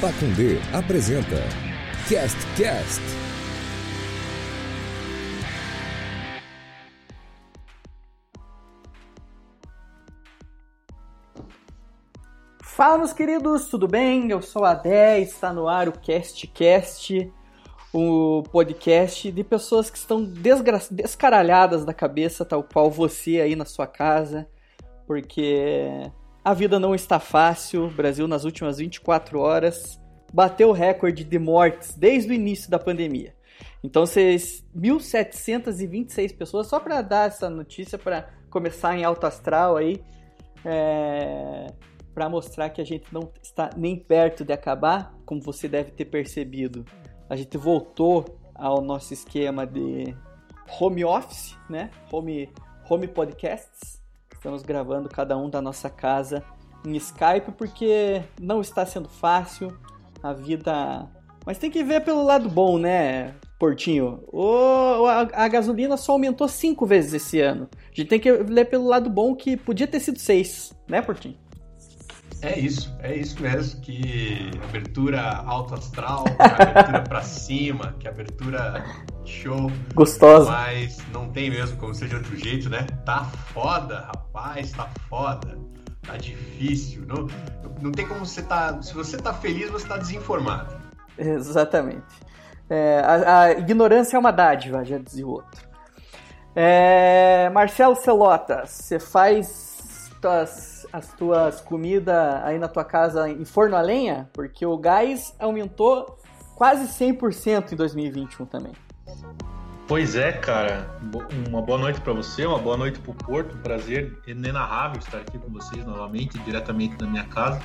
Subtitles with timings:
[0.00, 1.34] Pacundê apresenta
[2.08, 3.02] Cast Cast.
[12.62, 14.30] Fala, meus queridos, tudo bem?
[14.30, 17.32] Eu sou a 10, está no ar o Cast Cast,
[17.92, 20.80] o podcast de pessoas que estão desgra...
[20.88, 24.48] descaralhadas da cabeça, tal qual você aí na sua casa,
[25.08, 26.08] porque
[26.48, 27.88] a vida não está fácil.
[27.88, 30.00] O Brasil, nas últimas 24 horas,
[30.32, 33.34] bateu o recorde de mortes desde o início da pandemia.
[33.84, 40.02] Então, vocês, 1.726 pessoas, só para dar essa notícia, para começar em alto astral aí,
[40.64, 41.66] é,
[42.14, 46.06] para mostrar que a gente não está nem perto de acabar, como você deve ter
[46.06, 46.82] percebido.
[47.28, 50.16] A gente voltou ao nosso esquema de
[50.80, 51.90] home office, né?
[52.10, 52.50] Home,
[52.88, 53.98] home podcasts.
[54.38, 56.44] Estamos gravando cada um da nossa casa
[56.86, 59.76] em Skype porque não está sendo fácil
[60.22, 61.08] a vida.
[61.44, 64.22] Mas tem que ver pelo lado bom, né, Portinho?
[64.32, 67.68] O, a, a gasolina só aumentou cinco vezes esse ano.
[67.74, 71.36] A gente tem que ler pelo lado bom que podia ter sido seis, né, Portinho?
[72.40, 78.84] É isso, é isso mesmo, que abertura alto astral, que abertura pra cima, que abertura
[79.24, 79.70] show.
[79.94, 80.50] Gostosa.
[80.50, 82.86] Mas não tem mesmo como ser de outro jeito, né?
[83.04, 85.58] Tá foda, rapaz, tá foda.
[86.02, 87.04] Tá difícil.
[87.06, 87.26] Não,
[87.82, 88.80] não tem como você tá.
[88.82, 90.74] Se você tá feliz, você tá desinformado.
[91.18, 92.28] Exatamente.
[92.70, 95.66] É, a, a, ignorância é uma dádiva, já dizia o outro.
[96.54, 103.76] É, Marcelo Celota, você faz tuas, as tuas comidas aí na tua casa em forno
[103.76, 104.28] a lenha?
[104.32, 106.18] Porque o gás aumentou
[106.54, 108.72] quase 100% em 2021 também.
[109.86, 110.86] Pois é, cara.
[111.48, 113.56] Uma boa noite para você, uma boa noite para o Porto.
[113.58, 117.58] Prazer inenarrável estar aqui com vocês novamente, diretamente na minha casa.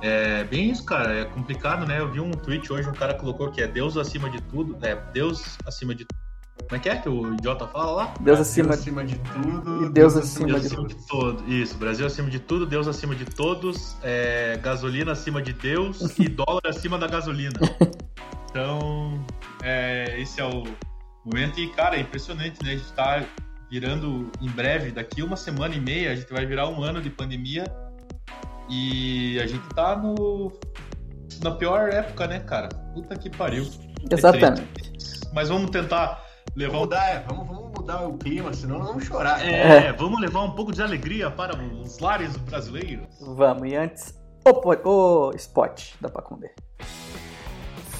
[0.00, 1.12] É bem isso, cara.
[1.14, 1.98] É complicado, né?
[1.98, 4.78] Eu vi um tweet hoje, um cara colocou que é Deus acima de tudo.
[4.86, 6.06] É, Deus acima de
[6.72, 8.14] como é que é que o idiota fala lá?
[8.18, 9.76] Deus acima, Deus acima de tudo.
[9.76, 11.52] E Deus, Deus acima, acima de, de tudo.
[11.52, 16.28] Isso, Brasil acima de tudo, Deus acima de todos, é, gasolina acima de Deus e
[16.32, 17.60] dólar acima da gasolina.
[18.48, 19.22] Então,
[19.62, 20.64] é, esse é o
[21.26, 21.60] momento.
[21.60, 22.70] E, cara, é impressionante, né?
[22.70, 23.22] A gente tá
[23.70, 27.10] virando em breve, daqui uma semana e meia, a gente vai virar um ano de
[27.10, 27.64] pandemia
[28.70, 30.50] e a gente tá no
[31.42, 32.70] na pior época, né, cara?
[32.94, 33.70] Puta que pariu.
[34.10, 34.62] Exatamente.
[34.62, 38.88] É Mas vamos tentar levar vamos mudar, é, vamos, vamos mudar o clima, senão nós
[38.88, 39.46] vamos chorar.
[39.46, 43.06] É, é, vamos levar um pouco de alegria para os lares brasileiros.
[43.20, 44.14] Vamos, e antes,
[44.44, 46.50] o, o spot da Pacundê.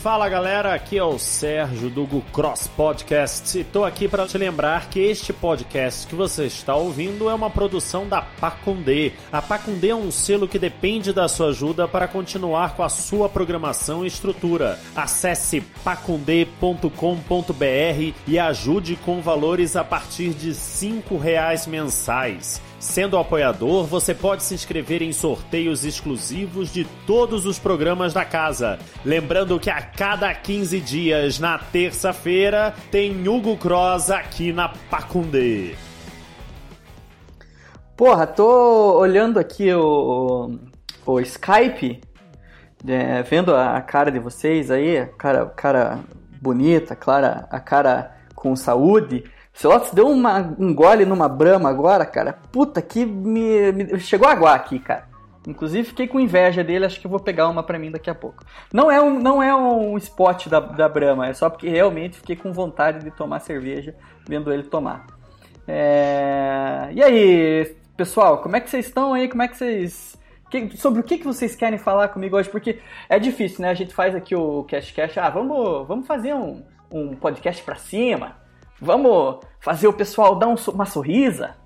[0.03, 3.57] Fala galera, aqui é o Sérgio do Google Cross Podcast.
[3.57, 8.09] Estou aqui para te lembrar que este podcast que você está ouvindo é uma produção
[8.09, 9.13] da Pacundê.
[9.31, 13.29] A Pacundê é um selo que depende da sua ajuda para continuar com a sua
[13.29, 14.77] programação e estrutura.
[14.97, 22.61] Acesse pacundê.com.br e ajude com valores a partir de R$ reais mensais.
[22.83, 28.77] Sendo apoiador, você pode se inscrever em sorteios exclusivos de todos os programas da casa.
[29.05, 35.77] Lembrando que a cada 15 dias, na terça-feira, tem Hugo Cross aqui na Pacundê.
[37.97, 40.59] Porra, tô olhando aqui o,
[41.07, 42.01] o, Skype,
[42.85, 46.01] é, vendo a cara de vocês aí, cara, cara
[46.41, 49.23] bonita, clara, a cara com saúde.
[49.53, 52.33] Celotes deu uma, um gole numa brama agora, cara.
[52.51, 55.11] Puta que me, me, chegou a aguar aqui, cara.
[55.47, 58.45] Inclusive fiquei com inveja dele, acho que vou pegar uma pra mim daqui a pouco.
[58.73, 62.37] Não é um, não é um spot da, da Brahma, é só porque realmente fiquei
[62.37, 63.95] com vontade de tomar cerveja
[64.27, 65.07] vendo ele tomar.
[65.67, 66.89] É...
[66.93, 69.29] E aí, pessoal, como é que vocês estão aí?
[69.29, 70.17] Como é que vocês.
[70.49, 72.49] Que, sobre o que, que vocês querem falar comigo hoje?
[72.49, 73.71] Porque é difícil, né?
[73.71, 77.75] A gente faz aqui o Cash Cash, ah, vamos, vamos fazer um, um podcast pra
[77.75, 78.42] cima
[78.83, 81.57] vamos fazer o pessoal dar um, uma sorrisa.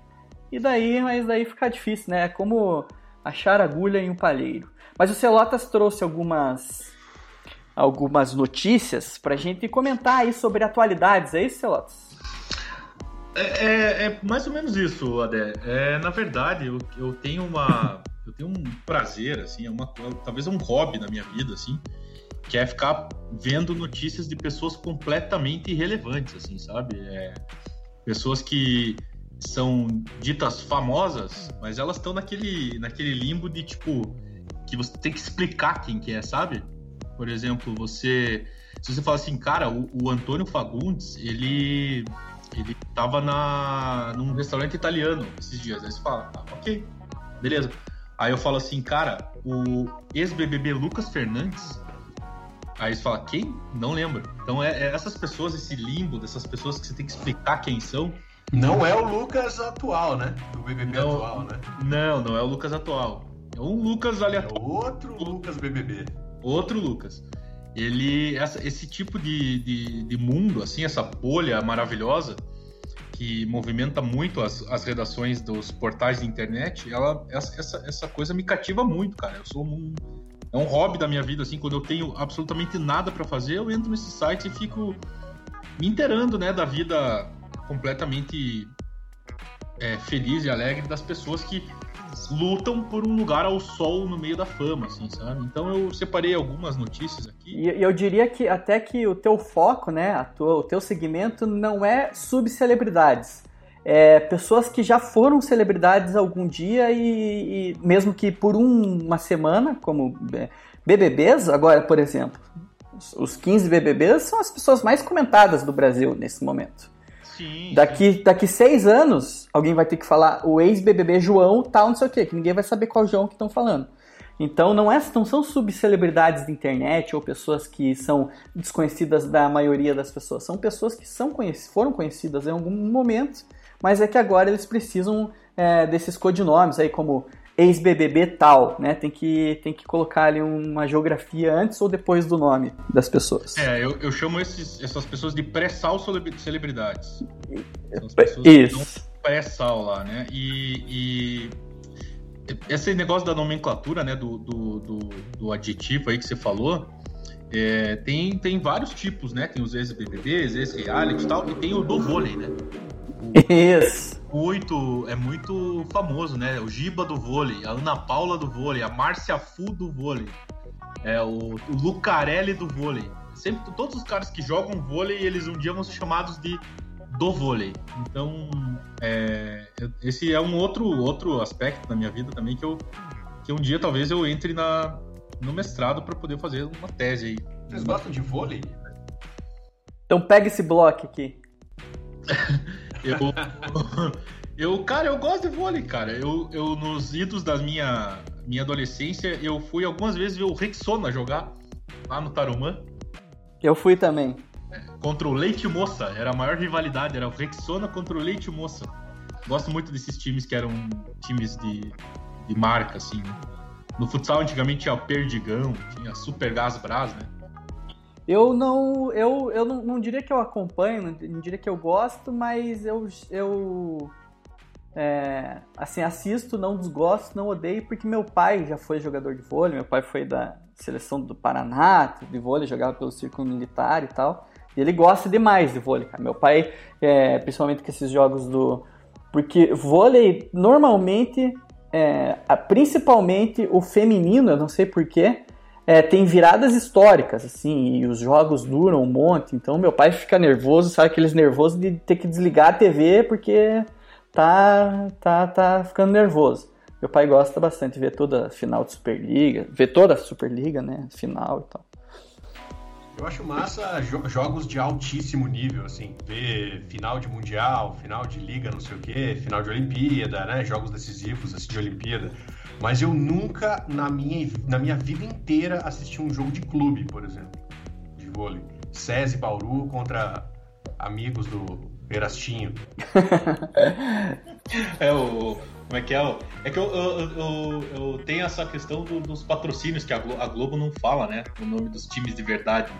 [0.51, 2.25] E daí, mas daí fica difícil, né?
[2.25, 2.85] É como
[3.25, 4.69] achar agulha em um palheiro.
[4.97, 6.95] Mas o Celotas trouxe algumas
[7.75, 12.17] algumas notícias pra gente comentar aí sobre atualidades, é isso, Celotas?
[13.35, 15.53] É, é, é mais ou menos isso, Adé.
[15.63, 19.87] É, na verdade, eu, eu tenho uma eu tenho um prazer, assim, é uma,
[20.25, 21.79] talvez um hobby na minha vida, assim,
[22.43, 26.97] que é ficar vendo notícias de pessoas completamente irrelevantes, assim, sabe?
[26.99, 27.33] É,
[28.05, 28.95] pessoas que
[29.39, 29.87] são
[30.19, 34.15] ditas famosas, mas elas estão naquele, naquele limbo de tipo
[34.67, 36.63] que você tem que explicar quem que é, sabe?
[37.15, 38.45] Por exemplo, você
[38.81, 42.05] se você fala assim, cara, o, o Antônio Fagundes, ele
[42.55, 46.85] ele tava na num restaurante italiano esses dias, aí você fala, ah, ok,
[47.41, 47.69] beleza.
[48.17, 51.79] Aí eu falo assim, cara, o ex-BBB Lucas Fernandes.
[52.79, 53.55] Aí eles falam, quem?
[53.73, 54.23] Não lembro.
[54.43, 57.79] Então é, é, essas pessoas, esse limbo dessas pessoas que você tem que explicar quem
[57.79, 58.13] são.
[58.53, 60.33] Não é o Lucas atual, né?
[60.53, 61.59] Do BBB não, atual, né?
[61.83, 63.25] Não, não é o Lucas atual.
[63.55, 64.63] É um Lucas aleatório.
[64.63, 66.05] É outro Lucas BBB.
[66.43, 67.23] Outro Lucas.
[67.75, 72.35] Ele, essa, esse tipo de, de, de mundo, assim, essa bolha maravilhosa,
[73.11, 78.33] que movimenta muito as, as redações dos portais de internet, ela, essa, essa, essa coisa
[78.33, 79.37] me cativa muito, cara.
[79.37, 79.93] Eu sou um.
[80.51, 83.69] É um hobby da minha vida, assim, quando eu tenho absolutamente nada para fazer, eu
[83.69, 84.95] entro nesse site e fico
[85.79, 87.29] me inteirando, né, da vida
[87.67, 88.67] completamente
[89.79, 91.63] é, feliz e alegre das pessoas que
[92.31, 95.43] lutam por um lugar ao sol no meio da fama, assim, sabe?
[95.45, 97.55] Então eu separei algumas notícias aqui.
[97.55, 101.85] E eu diria que até que o teu foco, né, tua, o teu segmento não
[101.85, 103.43] é subcelebridades.
[103.89, 109.17] É pessoas que já foram celebridades algum dia e, e mesmo que por um, uma
[109.17, 110.13] semana, como
[110.85, 112.37] BBBs, agora, por exemplo,
[113.15, 116.91] os 15 BBBs são as pessoas mais comentadas do Brasil nesse momento.
[117.37, 121.95] Sim, daqui, daqui seis anos, alguém vai ter que falar o ex-BBB João, tal, não
[121.95, 123.87] sei o quê, que ninguém vai saber qual João que estão falando.
[124.39, 129.95] Então não, é, não são subcelebridades da internet ou pessoas que são desconhecidas da maioria
[129.95, 130.43] das pessoas.
[130.43, 131.33] São pessoas que são
[131.71, 133.45] foram conhecidas em algum momento,
[133.81, 137.25] mas é que agora eles precisam é, desses codinomes aí como
[137.57, 138.93] ex-BBB tal, né?
[138.93, 143.57] Tem que, tem que colocar ali uma geografia antes ou depois do nome das pessoas.
[143.57, 145.97] É, eu, eu chamo esses, essas pessoas de pré-sal
[146.37, 147.23] celebridades.
[148.45, 149.09] Isso.
[149.23, 150.27] Pré-sal lá, né?
[150.31, 151.49] E, e,
[152.69, 154.15] esse negócio da nomenclatura, né?
[154.15, 154.99] Do, do, do,
[155.39, 156.87] do adjetivo aí que você falou,
[157.51, 159.47] é, tem, tem vários tipos, né?
[159.47, 162.49] Tem os ex-BBBs, ex-reality e tal, e tem o do vôlei, né?
[163.49, 164.21] Isso.
[164.31, 166.59] Muito, é muito famoso, né?
[166.59, 170.27] O Giba do vôlei, a Ana Paula do vôlei, a Márcia Fu do vôlei,
[171.03, 173.09] é, o, o Lucarelli do vôlei.
[173.35, 176.59] Sempre, todos os caras que jogam vôlei, eles um dia vão ser chamados de
[177.17, 177.73] do vôlei.
[178.01, 178.49] Então,
[179.01, 179.65] é,
[180.03, 182.77] esse é um outro, outro aspecto da minha vida também que eu
[183.43, 184.99] que um dia talvez eu entre na,
[185.41, 187.37] no mestrado para poder fazer uma tese aí.
[187.69, 188.61] Vocês gostam de vôlei?
[190.05, 191.39] Então pega esse bloco aqui.
[193.03, 193.17] Eu,
[194.57, 196.11] eu, cara, eu gosto de vôlei, cara.
[196.11, 201.11] Eu, eu nos idos da minha, minha adolescência, eu fui algumas vezes ver o Rexona
[201.11, 201.51] jogar
[202.07, 202.79] lá no Tarumã.
[203.61, 204.35] Eu fui também.
[205.01, 208.85] Contra o Leite Moça, era a maior rivalidade, era o Rexona contra o Leite Moça.
[209.47, 210.69] Gosto muito desses times que eram
[211.25, 211.91] times de,
[212.47, 213.17] de marca, assim.
[213.17, 213.41] Né?
[213.97, 217.21] No futsal, antigamente tinha o Perdigão, tinha Super Gás Brás, né?
[218.27, 222.29] Eu não, eu, eu não, não diria que eu acompanho, não, diria que eu gosto,
[222.29, 224.11] mas eu, eu
[224.93, 229.75] é, assim, assisto, não desgosto, não odeio, porque meu pai já foi jogador de vôlei,
[229.75, 234.47] meu pai foi da seleção do Paraná, de vôlei, jogava pelo círculo militar e tal,
[234.75, 236.21] e ele gosta demais de vôlei, cara.
[236.21, 238.83] Meu pai, é, principalmente com esses jogos do...
[239.31, 241.53] Porque vôlei, normalmente,
[241.93, 242.33] é,
[242.67, 245.45] principalmente o feminino, eu não sei porquê,
[245.87, 249.55] é, tem viradas históricas, assim, e os jogos duram um monte.
[249.55, 253.85] Então meu pai fica nervoso, sabe aqueles nervosos de ter que desligar a TV porque
[254.33, 256.69] tá, tá, tá ficando nervoso.
[257.01, 260.81] Meu pai gosta bastante de ver toda a final de Superliga, ver toda a Superliga,
[260.81, 261.85] né, final e tal.
[263.19, 268.69] Eu acho massa jogos de altíssimo nível, assim, ver final de Mundial, final de Liga,
[268.69, 272.31] não sei o quê, final de Olimpíada, né, jogos decisivos, assim, de Olimpíada.
[272.79, 277.23] Mas eu nunca, na minha, na minha vida inteira, assisti um jogo de clube, por
[277.23, 277.59] exemplo,
[278.17, 278.61] de vôlei.
[278.91, 280.47] SESI Bauru contra
[280.99, 281.65] amigos do
[282.09, 282.73] Erastinho.
[284.99, 285.57] é o.
[285.87, 286.39] Como é que é?
[286.65, 290.41] É que eu, eu, eu, eu tenho essa questão do, dos patrocínios que a Globo,
[290.41, 291.43] a Globo, não fala, né?
[291.61, 292.91] O nome dos times de verdade.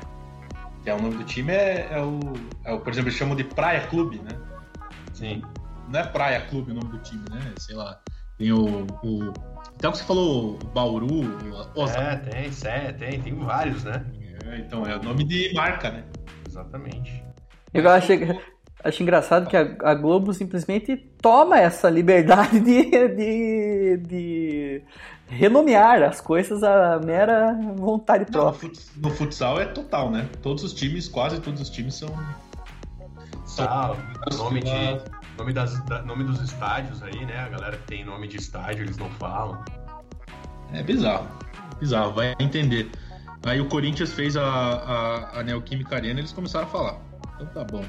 [0.83, 2.19] Que é o nome do time é, é, o,
[2.63, 2.79] é o.
[2.79, 4.31] Por exemplo, eles chamam de Praia Clube, né?
[5.13, 5.41] Sim.
[5.89, 7.53] Não é Praia Clube o nome do time, né?
[7.57, 7.99] Sei lá.
[8.37, 9.33] Tem o, o
[9.77, 11.37] então você falou Bauru.
[11.95, 14.05] É, tem, é, tem, tem vários, né?
[14.45, 16.03] É, então, é o nome de marca, né?
[16.47, 17.23] Exatamente.
[17.73, 18.11] Eu acho,
[18.87, 24.81] acho engraçado que a, a Globo simplesmente toma essa liberdade de, de, de
[25.27, 28.71] renomear as coisas a mera vontade própria.
[28.95, 30.27] No futsal é total, né?
[30.41, 32.09] Todos os times, quase todos os times são.
[33.45, 33.95] São
[34.37, 37.37] nome de Nome, das, da, nome dos estádios aí, né?
[37.37, 39.63] A galera que tem nome de estádio, eles não falam.
[40.73, 41.27] É bizarro.
[41.79, 42.89] Bizarro, vai entender.
[43.45, 46.97] Aí o Corinthians fez a, a, a Neoquímica Arena eles começaram a falar.
[47.35, 47.85] Então tá bom.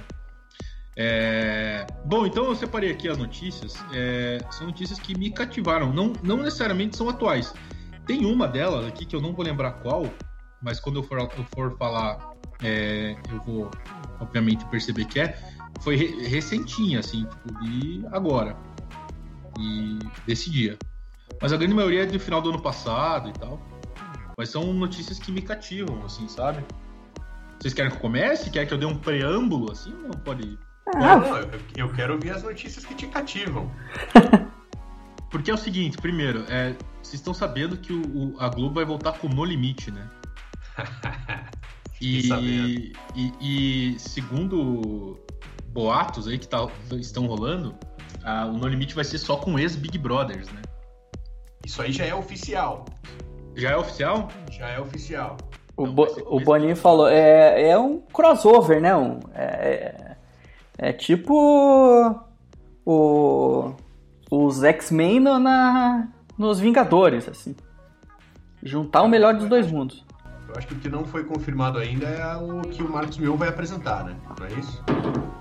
[1.01, 1.87] É...
[2.05, 3.77] Bom, então eu separei aqui as notícias.
[3.95, 4.39] É...
[4.51, 5.93] São notícias que me cativaram.
[5.93, 7.55] Não, não necessariamente são atuais.
[8.05, 10.07] Tem uma delas aqui que eu não vou lembrar qual,
[10.61, 12.33] mas quando eu for, eu for falar,
[12.65, 13.17] é...
[13.31, 13.71] eu vou,
[14.21, 15.39] obviamente, perceber que é.
[15.81, 18.57] Foi re recentinha, assim, tipo, de agora.
[19.57, 20.77] E desse dia.
[21.41, 23.61] Mas a grande maioria é do final do ano passado e tal.
[24.37, 26.65] Mas são notícias que me cativam, assim, sabe?
[27.61, 28.51] Vocês querem que eu comece?
[28.51, 29.95] Querem que eu dê um preâmbulo, assim?
[30.05, 30.59] Ou pode
[30.95, 31.17] ah.
[31.17, 33.71] Não, eu, eu quero ouvir as notícias que te cativam.
[35.31, 38.85] Porque é o seguinte, primeiro, é, vocês estão sabendo que o, o, a Globo vai
[38.85, 40.09] voltar com No Limite, né?
[42.01, 45.19] e, e, e, segundo
[45.69, 47.75] boatos aí que tá, estão rolando,
[48.25, 50.63] a, o No Limite vai ser só com ex-Big Brothers, né?
[51.65, 52.87] Isso aí já é oficial.
[53.55, 54.29] Já é oficial?
[54.51, 55.37] Já é oficial.
[55.77, 58.97] O, então, Bo, o Boninho falou, é, é um crossover, né?
[58.97, 60.08] Um, é,
[60.79, 62.25] é tipo
[62.87, 63.75] o,
[64.31, 66.09] os X-Men na,
[66.39, 67.57] nos Vingadores, assim.
[68.63, 70.07] Juntar o melhor dos dois mundos.
[70.49, 73.37] Eu acho que o que não foi confirmado ainda é o que o Marcos Mion
[73.37, 74.17] vai apresentar, né?
[74.39, 74.83] Não é isso?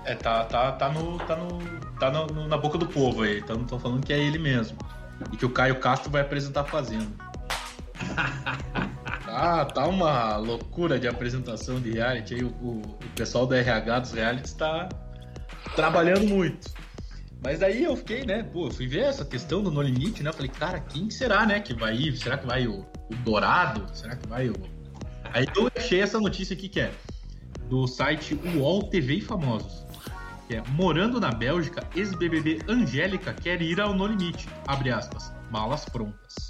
[0.04, 1.58] É, tá, tá, tá, no, tá, no,
[1.98, 3.38] tá no, na boca do povo aí.
[3.38, 4.76] Estão falando que é ele mesmo.
[5.32, 7.10] E que o Caio Castro vai apresentar fazendo.
[9.28, 12.44] ah, tá uma loucura de apresentação de reality aí.
[12.44, 14.88] O, o, o pessoal do RH dos realities tá,
[15.74, 16.70] trabalhando muito.
[17.42, 20.32] Mas daí eu fiquei, né, pô, fui ver essa questão do No Limite, né?
[20.32, 22.16] Falei, cara, quem será, né, que vai ir?
[22.16, 23.86] Será que vai o, o Dourado?
[23.96, 24.54] Será que vai o.
[25.32, 26.92] Aí eu achei essa notícia aqui que é
[27.68, 29.86] do site UOL TV e Famosos.
[30.48, 34.48] Que é Morando na Bélgica, ex-BBB Angélica quer ir ao No Limite.
[34.66, 35.32] Abre aspas.
[35.50, 36.47] Malas prontas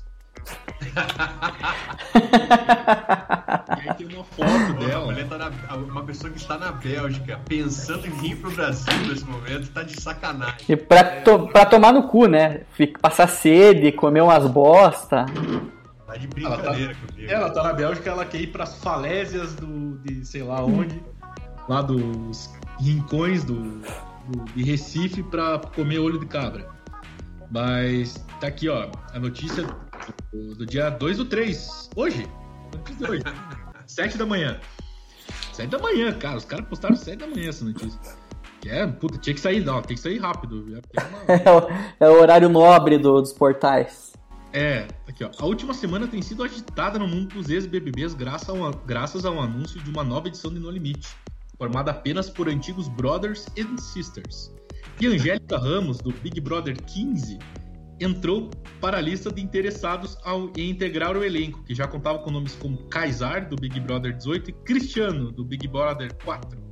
[3.75, 5.06] e aí tem uma foto dela.
[5.06, 9.25] mulher tá na, uma pessoa que está na Bélgica pensando em vir pro Brasil nesse
[9.25, 10.64] momento, tá de sacanagem.
[10.68, 12.62] E pra, to, pra tomar no cu, né?
[12.73, 15.26] Fica, passar sede, comer umas bosta.
[16.06, 17.30] Tá de brincadeira ela tá, comigo.
[17.30, 21.02] Ela tá na Bélgica, ela quer ir pras falésias do, de sei lá onde,
[21.68, 26.66] lá dos rincões do, do, de Recife pra comer olho de cabra.
[27.50, 29.66] Mas tá aqui, ó, a notícia
[30.33, 31.90] do, do dia 2 do 3.
[31.97, 32.26] Hoje.
[33.09, 33.23] Hoje.
[33.87, 34.61] 7 da manhã.
[35.52, 36.37] 7 da manhã, cara.
[36.37, 37.99] Os caras postaram 7 da manhã essa notícia.
[38.61, 40.64] Que é, puta, tinha que sair, não, tem que sair rápido.
[41.28, 41.69] É, uma...
[42.00, 44.12] é, o, horário nobre do, dos portais.
[44.52, 45.31] É, aqui ó.
[45.38, 49.81] A última semana tem sido agitada no mundo dos ex-BBBs graças, a graças ao anúncio
[49.81, 51.09] de uma nova edição de No Limite,
[51.57, 54.52] formada apenas por antigos brothers and sisters.
[55.00, 57.38] E Angélica Ramos, do Big Brother 15,
[58.00, 58.50] entrou
[58.81, 62.55] para a lista de interessados ao, em integrar o elenco, que já contava com nomes
[62.55, 66.69] como Kaysar, do Big Brother 18, e Cristiano, do Big Brother 4.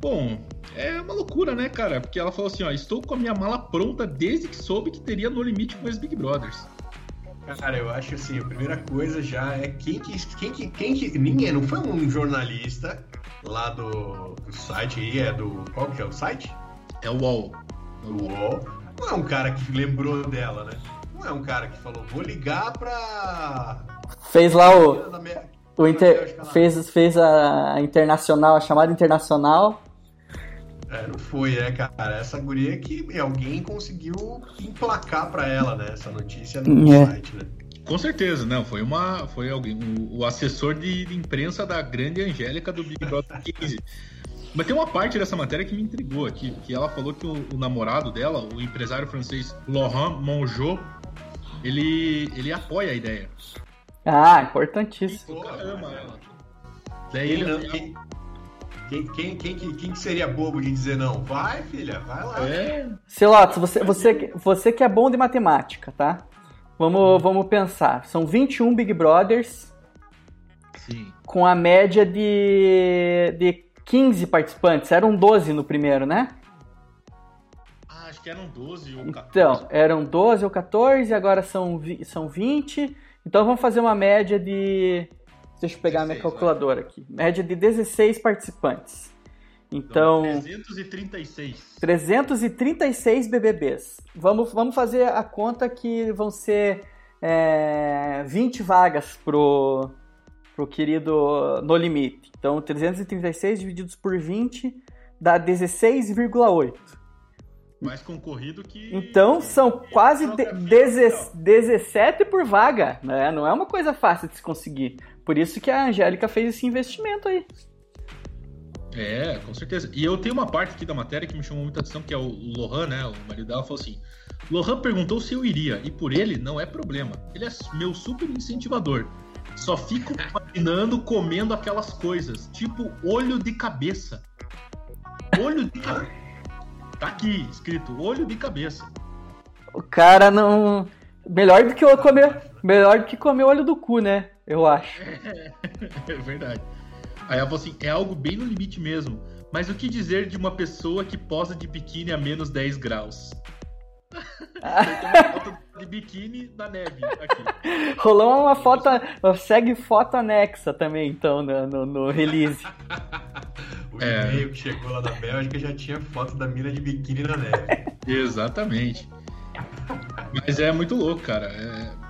[0.00, 2.00] Bom, é uma loucura, né, cara?
[2.00, 5.00] Porque ela falou assim, ó, estou com a minha mala pronta desde que soube que
[5.00, 6.66] teria no limite com os Big Brothers.
[7.60, 11.16] Cara, eu acho assim, a primeira coisa já é quem que, quem que, quem que,
[11.16, 13.04] ninguém, não foi um jornalista
[13.44, 16.52] lá do, do site aí, é do, qual que é o site?
[17.02, 17.52] É o UOL.
[18.04, 20.72] O UOL não é um cara que lembrou dela, né?
[21.14, 23.78] Não é um cara que falou, vou ligar pra.
[24.30, 25.10] Fez lá o.
[25.76, 26.36] o inter...
[26.52, 29.82] fez, fez a internacional, a chamada internacional.
[30.90, 32.18] É, não foi, né, cara?
[32.18, 34.14] Essa guria que alguém conseguiu
[34.60, 35.86] emplacar pra ela, né?
[35.92, 37.06] Essa notícia no é.
[37.06, 37.42] site, né?
[37.86, 38.64] Com certeza, não.
[38.64, 39.26] Foi uma.
[39.28, 39.78] Foi alguém.
[39.78, 43.78] O, o assessor de, de, imprensa da grande Angélica do Big Brother 15.
[44.56, 47.46] Mas tem uma parte dessa matéria que me intrigou aqui, que ela falou que o,
[47.52, 50.78] o namorado dela, o empresário francês Laurent Mongeau,
[51.62, 53.28] ele, ele apoia a ideia.
[54.06, 55.42] Ah, importantíssimo.
[55.42, 56.18] Caramba, ela.
[57.12, 57.68] Daí quem, ele...
[57.68, 57.94] quem,
[58.88, 61.22] quem, quem, quem, quem, seria bobo de dizer não?
[61.24, 62.48] Vai, filha, vai lá.
[62.48, 62.88] É.
[63.06, 66.26] Celotes, você, você, você que é bom de matemática, tá?
[66.78, 68.06] Vamos, vamos pensar.
[68.06, 69.74] São 21 Big Brothers.
[70.76, 71.12] Sim.
[71.26, 74.92] Com a média de, de 15 participantes.
[74.92, 76.28] Eram 12 no primeiro, né?
[77.88, 79.28] Ah, acho que eram 12 ou 14.
[79.30, 82.94] Então, eram 12 ou 14, agora são, são 20.
[83.24, 85.08] Então vamos fazer uma média de.
[85.60, 86.90] Deixa eu pegar 16, minha calculadora vai.
[86.90, 87.06] aqui.
[87.08, 89.14] Média de 16 participantes.
[89.72, 90.22] Então.
[90.22, 91.76] 336.
[91.80, 94.00] 336 BBBs.
[94.14, 96.84] Vamos, vamos fazer a conta que vão ser
[97.20, 99.90] é, 20 vagas pro,
[100.56, 102.32] pro querido No Limite.
[102.36, 104.74] Então, 336 divididos por 20
[105.20, 106.72] dá 16,8.
[107.78, 108.90] Mais concorrido que.
[108.96, 110.46] Então, são quase de,
[111.34, 112.98] 17 por vaga.
[113.02, 113.30] Né?
[113.30, 114.96] Não é uma coisa fácil de se conseguir.
[115.26, 117.46] Por isso que a Angélica fez esse investimento aí.
[118.94, 119.90] É, com certeza.
[119.92, 122.16] E eu tenho uma parte aqui da matéria que me chamou muita atenção, que é
[122.16, 123.04] o Lohan, né?
[123.04, 124.00] O marido dela falou assim:
[124.50, 127.12] Lohan perguntou se eu iria, e por ele não é problema.
[127.34, 129.06] Ele é meu super incentivador.
[129.56, 134.22] Só fico imaginando comendo aquelas coisas, tipo olho de cabeça.
[135.40, 136.12] Olho de cabeça.
[137.00, 138.86] Tá aqui, escrito, olho de cabeça.
[139.74, 140.86] O cara não.
[141.28, 142.50] Melhor do que eu comer.
[142.62, 144.30] Melhor do que comer olho do cu, né?
[144.46, 145.02] Eu acho.
[145.02, 145.52] É,
[146.08, 146.62] é verdade.
[147.28, 149.20] Aí ela falou assim: é algo bem no limite mesmo.
[149.52, 153.30] Mas o que dizer de uma pessoa que posa de biquíni a menos 10 graus?
[154.60, 157.96] Tem uma foto de biquíni na neve aqui.
[157.98, 158.88] Rolou uma foto.
[159.36, 162.64] Segue foto anexa também, então, no, no, no release.
[163.92, 164.32] o é.
[164.32, 167.96] e-mail que chegou lá da Bélgica já tinha foto da mina de biquíni na neve.
[168.06, 169.08] Exatamente.
[170.32, 171.46] Mas é muito louco, cara.
[171.46, 172.06] É...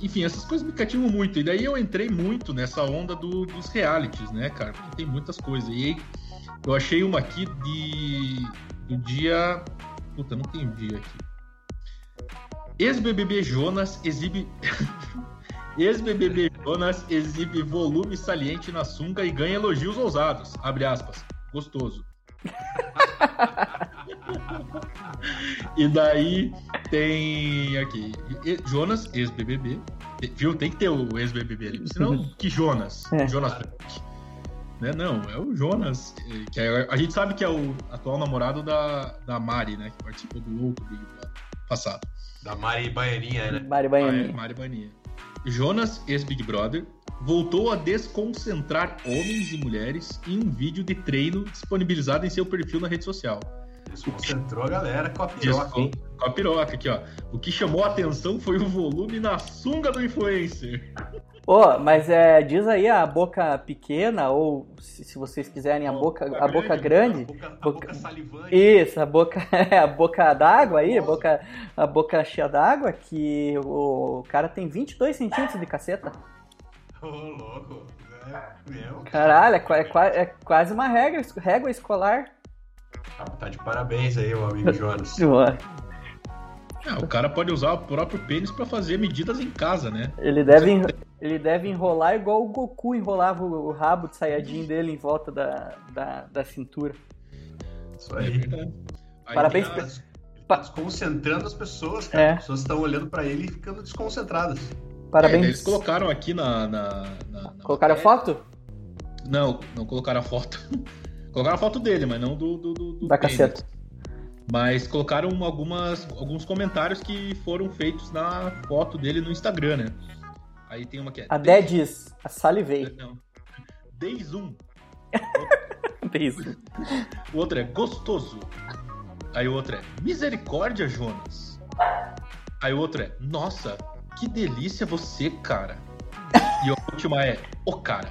[0.00, 1.40] Enfim, essas coisas me cativam muito.
[1.40, 4.72] E daí eu entrei muito nessa onda do, dos realities, né, cara?
[4.72, 5.68] Porque tem muitas coisas.
[5.70, 5.96] E aí
[6.64, 8.46] eu achei uma aqui de.
[8.88, 9.62] do dia.
[10.14, 11.21] Puta, não tem um dia aqui.
[12.78, 14.46] Ex-BBB Jonas exibe.
[15.78, 20.54] Ex-BBB Jonas exibe volume saliente na sunga e ganha elogios ousados.
[20.62, 21.24] Abre aspas.
[21.52, 22.04] Gostoso.
[25.76, 26.52] e daí
[26.90, 28.12] tem aqui
[28.66, 29.80] Jonas, ex-BBB.
[30.36, 30.54] Viu?
[30.54, 31.84] Tem que ter o ex-BBB ali.
[31.92, 33.04] Senão, que Jonas?
[33.12, 33.28] É.
[33.28, 33.54] Jonas
[34.82, 34.90] né?
[34.96, 36.12] Não, é o Jonas.
[36.52, 39.92] Que é, a gente sabe que é o atual namorado da, da Mari, né?
[39.96, 41.30] Que participou do outro Big Brother
[41.68, 42.06] passado.
[42.42, 43.60] Da Mari Baianinha, né?
[43.60, 44.32] Mari Baianinha.
[44.32, 44.90] Mari Baianinha.
[45.46, 46.84] Jonas, ex-Big Brother,
[47.20, 52.80] voltou a desconcentrar homens e mulheres em um vídeo de treino disponibilizado em seu perfil
[52.80, 53.40] na rede social.
[53.90, 55.90] Desconcentrou a galera com a piroca, hein?
[56.18, 57.00] Com a piroca aqui, ó.
[57.32, 60.94] O que chamou a atenção foi o volume na sunga do influencer.
[61.44, 65.92] Ô, oh, mas é, diz aí a boca pequena, ou se, se vocês quiserem, a
[65.92, 67.22] boca, a boca grande.
[67.22, 68.54] A boca, a boca salivante.
[68.54, 69.40] Isso, a boca,
[69.82, 71.40] a boca d'água aí, a boca,
[71.76, 76.12] a boca cheia d'água, que o cara tem 22 centímetros de caceta.
[77.02, 77.86] Ô, oh, louco.
[78.32, 79.00] É, meu.
[79.10, 82.26] Caralho, é, é, é quase uma regra, régua escolar.
[83.40, 85.16] Tá de parabéns aí, o amigo Jonas.
[86.84, 90.12] É, o cara pode usar o próprio pênis para fazer medidas em casa, né?
[90.18, 90.82] Ele deve,
[91.20, 95.76] ele deve enrolar igual o Goku enrolava o, rabo de Saiyajin dele em volta da,
[95.92, 96.94] da, da cintura.
[97.96, 98.42] Isso aí.
[99.26, 99.68] aí Parabéns.
[99.68, 99.86] Tá,
[100.48, 102.24] tá desconcentrando as pessoas, cara.
[102.24, 102.30] É.
[102.32, 104.58] As pessoas estão olhando para ele e ficando desconcentradas.
[105.12, 105.44] Parabéns.
[105.44, 106.66] É, eles colocaram aqui na.
[106.66, 108.38] na, na, na colocaram a foto?
[109.28, 110.58] Não, não colocaram a foto.
[111.32, 112.56] colocaram a foto dele, mas não do.
[112.56, 113.64] do, do da caceta.
[114.50, 119.86] Mas colocaram algumas, alguns comentários que foram feitos na foto dele no Instagram, né?
[120.68, 121.26] Aí tem uma que é.
[121.28, 122.94] A Dé diz, a salivei.
[122.96, 123.18] Não.
[123.92, 124.54] Days 1.
[126.10, 126.56] Days 1.
[127.34, 128.40] O outro é gostoso.
[129.34, 131.60] Aí o outro é misericórdia, Jonas.
[132.62, 133.76] Aí o outro é nossa,
[134.18, 135.76] que delícia você, cara.
[136.64, 138.08] E a última é o cara.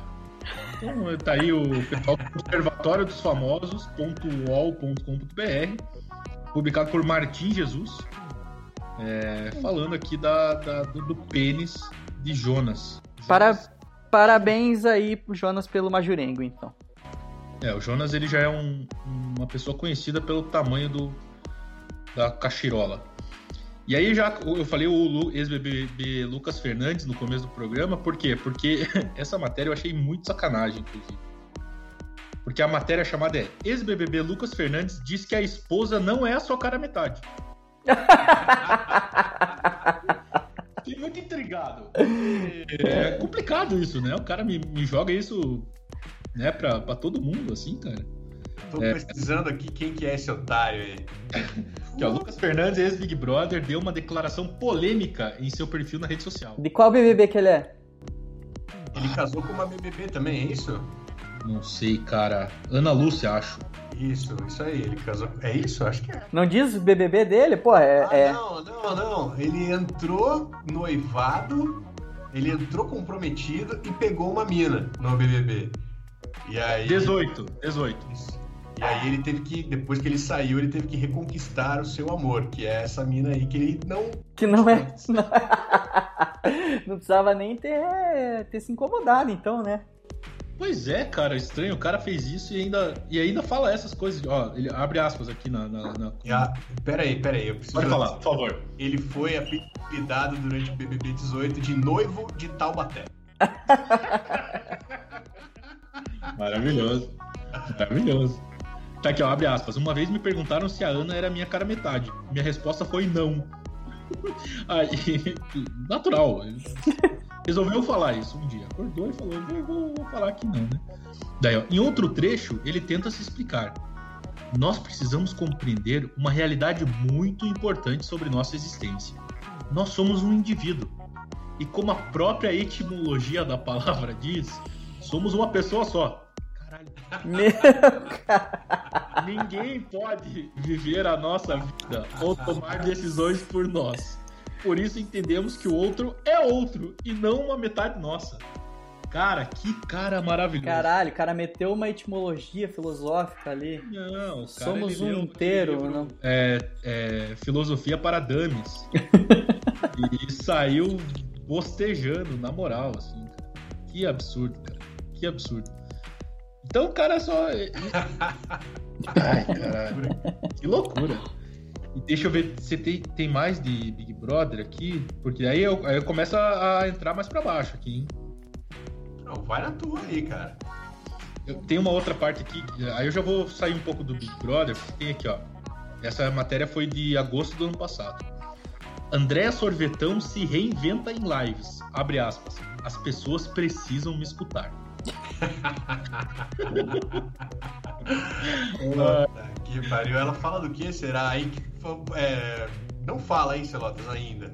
[0.77, 5.83] Então tá aí o pessoal do Observatório dos Famosos.uol.com.br,
[6.53, 7.97] publicado por Martim Jesus,
[8.99, 11.89] é, falando aqui da, da do, do, pênis
[12.21, 13.01] de Jonas.
[13.17, 13.27] Jonas.
[13.27, 13.57] Para,
[14.09, 16.73] parabéns aí pro Jonas pelo Majurengo, então.
[17.63, 18.87] É, o Jonas ele já é um,
[19.37, 21.15] uma pessoa conhecida pelo tamanho do,
[22.15, 23.03] da cachirola.
[23.87, 28.35] E aí já eu falei o ex-BBB Lucas Fernandes no começo do programa, por quê?
[28.35, 31.30] Porque essa matéria eu achei muito sacanagem, inclusive.
[32.43, 36.39] Porque a matéria chamada é Ex-BBB Lucas Fernandes diz que a esposa não é a
[36.39, 37.21] sua cara metade.
[40.83, 41.91] Fiquei muito intrigado.
[42.79, 44.15] É complicado isso, né?
[44.15, 45.63] O cara me, me joga isso
[46.35, 48.03] né, pra, pra todo mundo, assim, cara.
[48.69, 48.93] Tô é.
[48.93, 50.95] pesquisando aqui quem que é esse otário aí.
[51.97, 56.23] que, ó, Lucas Fernandes, ex-Big Brother, deu uma declaração polêmica em seu perfil na rede
[56.23, 56.55] social.
[56.57, 57.75] De qual BBB que ele é?
[58.95, 60.79] Ele casou com uma BBB também, é isso?
[61.45, 62.49] Não sei, cara.
[62.69, 63.59] Ana Lúcia, acho.
[63.97, 64.81] Isso, isso aí.
[64.81, 65.29] Ele casou.
[65.41, 65.85] É isso?
[65.85, 66.23] Acho que é.
[66.31, 67.57] Não diz o BBB dele?
[67.57, 68.05] Pô, é.
[68.05, 68.33] Ah, é...
[68.33, 69.39] Não, não, não.
[69.39, 71.85] Ele entrou noivado,
[72.33, 75.71] ele entrou comprometido e pegou uma mina no BBB.
[76.49, 76.87] E aí.
[76.87, 78.11] 18, 18.
[78.11, 78.41] Isso.
[78.79, 82.09] E aí ele teve que, depois que ele saiu, ele teve que reconquistar o seu
[82.09, 84.09] amor, que é essa mina aí que ele não.
[84.35, 84.87] Que não é.
[86.87, 89.81] Não, precisava nem ter, ter se incomodado, então, né?
[90.61, 91.73] Pois é, cara, estranho.
[91.73, 94.21] O cara fez isso e ainda, e ainda fala essas coisas.
[94.27, 95.67] Ó, ele abre aspas aqui na.
[95.67, 96.13] na, na...
[96.29, 96.53] Ah,
[96.85, 97.77] peraí, peraí, eu preciso.
[97.77, 98.61] Pode falar, por favor.
[98.77, 103.05] Ele foi apelidado durante o BBB 18 de noivo de Taubaté.
[106.37, 107.09] Maravilhoso.
[107.79, 108.39] Maravilhoso.
[109.01, 109.77] Tá aqui, ó, abre aspas.
[109.77, 112.11] Uma vez me perguntaram se a Ana era minha cara metade.
[112.31, 113.43] Minha resposta foi não.
[114.69, 115.33] Aí,
[115.89, 116.43] natural.
[117.45, 118.65] Resolveu falar isso um dia.
[118.71, 120.79] Acordou e falou: vou, vou, vou falar que não, né?
[121.41, 123.73] Daí, ó, em outro trecho, ele tenta se explicar.
[124.57, 129.15] Nós precisamos compreender uma realidade muito importante sobre nossa existência.
[129.71, 130.89] Nós somos um indivíduo.
[131.59, 134.59] E como a própria etimologia da palavra diz,
[134.99, 136.27] somos uma pessoa só.
[136.55, 136.91] Caralho.
[137.25, 137.51] Meu
[139.25, 144.20] Ninguém pode viver a nossa vida ou tomar decisões por nós.
[144.61, 148.37] Por isso entendemos que o outro é outro e não uma metade nossa.
[149.11, 150.67] Cara, que cara maravilhoso.
[150.67, 153.83] Caralho, o cara meteu uma etimologia filosófica ali.
[153.91, 156.07] Não, o cara, Somos um inteiro, livro, não?
[156.23, 158.89] É, é, Filosofia para Dames.
[160.27, 160.97] e saiu
[161.45, 163.25] bostejando, na moral, assim.
[163.25, 163.53] cara.
[163.91, 164.79] Que absurdo, cara.
[165.13, 165.69] Que absurdo.
[166.63, 167.47] Então o cara só.
[169.21, 170.03] Ai, caralho.
[170.57, 171.19] Que loucura.
[171.95, 175.85] E deixa eu ver se tem, tem mais de Big Brother aqui, porque aí eu,
[175.85, 178.07] aí eu começo a, a entrar mais pra baixo aqui, hein?
[179.25, 180.57] Não, vai na tua aí, cara.
[181.45, 184.31] Eu tenho uma outra parte aqui, aí eu já vou sair um pouco do Big
[184.41, 185.39] Brother, porque tem aqui, ó.
[186.01, 188.25] Essa matéria foi de agosto do ano passado.
[189.13, 191.79] Andréa Sorvetão se reinventa em lives.
[191.93, 192.55] Abre aspas.
[192.83, 194.71] As pessoas precisam me escutar.
[198.77, 199.29] Puta
[199.65, 200.17] que pariu.
[200.17, 200.93] Ela fala do que?
[200.93, 201.70] Será aí que.
[202.15, 202.67] É,
[203.05, 204.53] Não fala, hein, Celotas, ainda.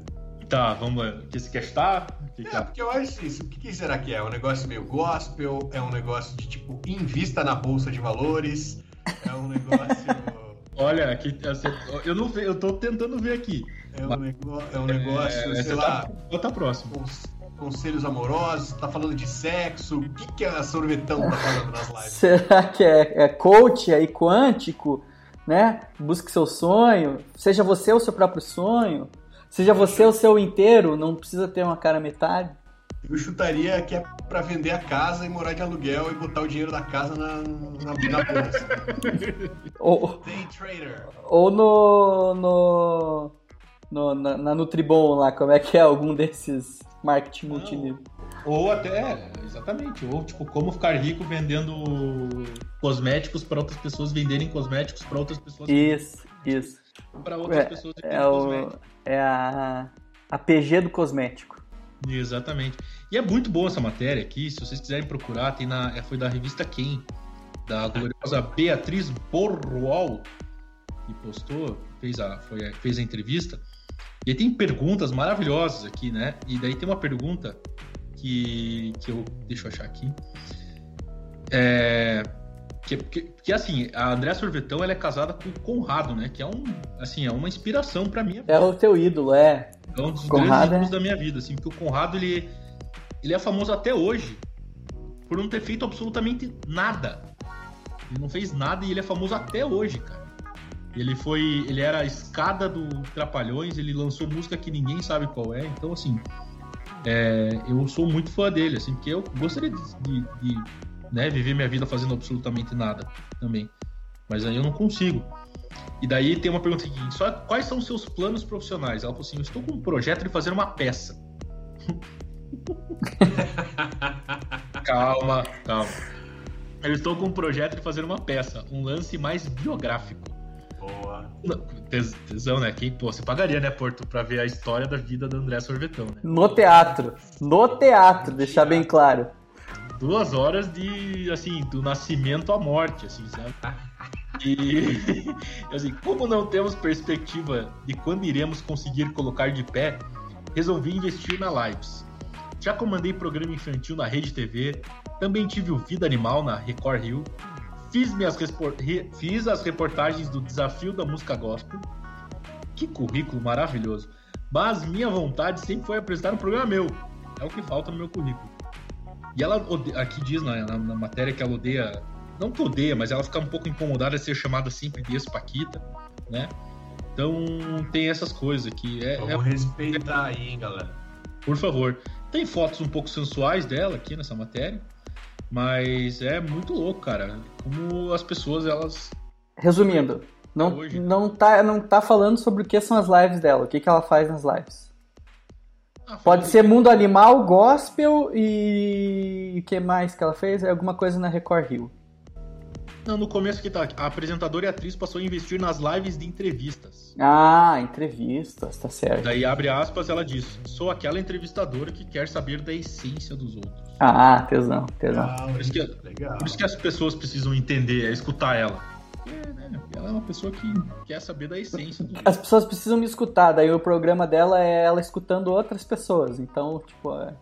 [0.50, 1.14] Tá, vamos lá.
[1.30, 2.08] Que se quer estar?
[2.36, 2.62] Que que É, é?
[2.62, 3.44] porque eu acho isso.
[3.44, 4.18] O que, que será que é?
[4.18, 5.70] É um negócio meio gospel?
[5.74, 8.82] É um negócio de tipo, invista na bolsa de valores?
[9.26, 10.06] É um negócio.
[10.80, 11.74] Olha, aqui, você-
[12.06, 13.64] eu não ve- eu tô tentando ver aqui.
[13.94, 14.62] É um, nego...
[14.72, 16.94] é um negócio, É, sei você lá, tá, bota próximo.
[17.00, 17.26] cons-
[17.58, 19.98] conselhos amorosos, tá falando de sexo.
[20.00, 22.12] O que, que a sorvetão tá falando nas lives?
[22.14, 25.04] Será que é, é coach aí quântico,
[25.48, 25.82] né?
[26.00, 29.10] Busque seu sonho, seja você o seu próprio sonho,
[29.50, 32.52] seja você o seu inteiro, não precisa ter uma cara metade.
[33.10, 36.48] Eu chutaria que é pra vender a casa e morar de aluguel e botar o
[36.48, 38.68] dinheiro da casa na, na, na bolsa.
[39.80, 41.06] Ou, Day trader.
[41.26, 43.32] ou no, no,
[43.92, 48.00] no- na, na Nutribon lá, como é que é algum desses marketing multinível.
[48.48, 51.74] Ou até, exatamente, ou tipo, como ficar rico vendendo
[52.80, 56.80] cosméticos para outras pessoas venderem cosméticos para outras pessoas Isso, isso.
[57.24, 58.70] para outras É, pessoas É, o,
[59.06, 59.90] é a,
[60.32, 61.62] a PG do cosmético.
[62.08, 62.78] Exatamente.
[63.12, 66.18] E é muito boa essa matéria aqui, se vocês quiserem procurar, tem na, é, foi
[66.18, 67.04] da revista Quem,
[67.68, 70.22] da gloriosa Beatriz Borrual,
[71.06, 73.60] que postou, fez a, foi, fez a entrevista.
[74.26, 76.36] E aí tem perguntas maravilhosas aqui, né?
[76.48, 77.58] E daí tem uma pergunta
[78.18, 79.24] que, que eu.
[79.48, 80.12] Deixa eu achar aqui.
[81.52, 82.24] É.
[82.86, 86.30] Que, que, que, assim, a Andréa Sorvetão ela é casada com o Conrado, né?
[86.30, 86.64] Que é um,
[87.00, 88.44] assim, é uma inspiração para mim.
[88.48, 89.72] É o teu ídolo, é.
[89.98, 92.50] É um dos Conrado grandes ídolos é- da minha vida, assim, porque o Conrado ele,
[93.22, 94.38] ele é famoso até hoje
[95.28, 97.22] por não ter feito absolutamente nada.
[98.10, 100.26] Ele não fez nada e ele é famoso até hoje, cara.
[100.96, 105.54] Ele foi, ele era a escada do Trapalhões, ele lançou música que ninguém sabe qual
[105.54, 106.20] é, então assim,
[107.06, 110.64] é, eu sou muito fã dele, assim, porque eu gostaria de, de- de,
[111.12, 113.08] né, viver minha vida fazendo absolutamente nada
[113.40, 113.70] também,
[114.30, 115.24] mas aí eu não consigo.
[116.02, 119.04] E daí tem uma pergunta seguinte: só quais são os seus planos profissionais?
[119.04, 121.16] Ela falou assim: eu estou com um projeto de fazer uma peça.
[124.84, 125.90] calma, calma.
[126.84, 130.22] Eu estou com um projeto de fazer uma peça, um lance mais biográfico.
[131.02, 131.30] Boa.
[131.90, 132.72] Tes- Tesão, né?
[132.72, 136.06] Quem, pô, você pagaria, né, Porto, pra ver a história da vida da André Sorvetão,
[136.06, 136.22] né?
[136.24, 137.14] No teatro.
[137.42, 139.28] No teatro, deixar bem claro.
[140.00, 143.54] Duas horas de, assim, do nascimento à morte, assim, sabe?
[144.46, 145.26] E,
[145.74, 149.98] assim, como não temos perspectiva de quando iremos conseguir colocar de pé,
[150.56, 152.06] resolvi investir na Lives.
[152.60, 154.82] Já comandei programa infantil na Rede TV,
[155.20, 157.24] também tive o Vida Animal na Record Rio,
[157.98, 158.38] fiz, minhas
[159.18, 161.80] fiz as reportagens do Desafio da Música Gospel.
[162.76, 164.10] Que currículo maravilhoso!
[164.52, 166.88] Mas minha vontade sempre foi apresentar um programa meu.
[167.40, 168.50] É o que falta no meu currículo.
[169.36, 169.58] E ela
[169.96, 172.02] aqui diz na, na- na matéria que ela odeia,
[172.40, 175.82] não que odeia, mas ela fica um pouco incomodada de ser chamada sempre de ex-Paquita,
[176.30, 176.48] né?
[177.14, 177.46] Então
[177.92, 179.04] tem essas coisas aqui.
[179.04, 180.96] É, é- Vamos respeitar aí, hein, galera.
[181.44, 181.98] por favor.
[182.32, 184.82] Tem fotos um pouco sensuais dela aqui nessa matéria,
[185.52, 187.40] mas é muito louco, cara.
[187.64, 189.10] Como as pessoas elas
[189.58, 190.22] Resumindo,
[190.54, 191.00] não, Hoje.
[191.00, 193.90] não, tá, não tá falando sobre o que são as lives dela, o que, que
[193.90, 194.88] ela faz nas lives.
[196.08, 200.64] Ah, Pode ser do- mundo animal, gospel e o que mais que ela fez?
[200.64, 201.92] É alguma coisa na Record Rio.
[203.06, 203.88] Não, no começo que tá.
[203.98, 207.16] A apresentadora e a atriz passou a investir nas lives de entrevistas.
[207.20, 209.24] Ah, entrevistas, tá certo.
[209.24, 213.74] Daí abre aspas, ela diz: Sou aquela entrevistadora que quer saber da essência dos outros.
[214.00, 215.24] Ah, tesão, tesão.
[215.24, 216.38] Ah, Por isso que, legal.
[216.38, 218.80] por isso que as pessoas precisam entender, é escutar ela.
[219.26, 219.82] É, né?
[219.96, 220.74] Ela é uma pessoa que
[221.06, 222.22] quer saber da essência outros.
[222.26, 226.40] As pessoas precisam me escutar, daí o programa dela é ela escutando outras pessoas.
[226.40, 227.34] Então, tipo, é,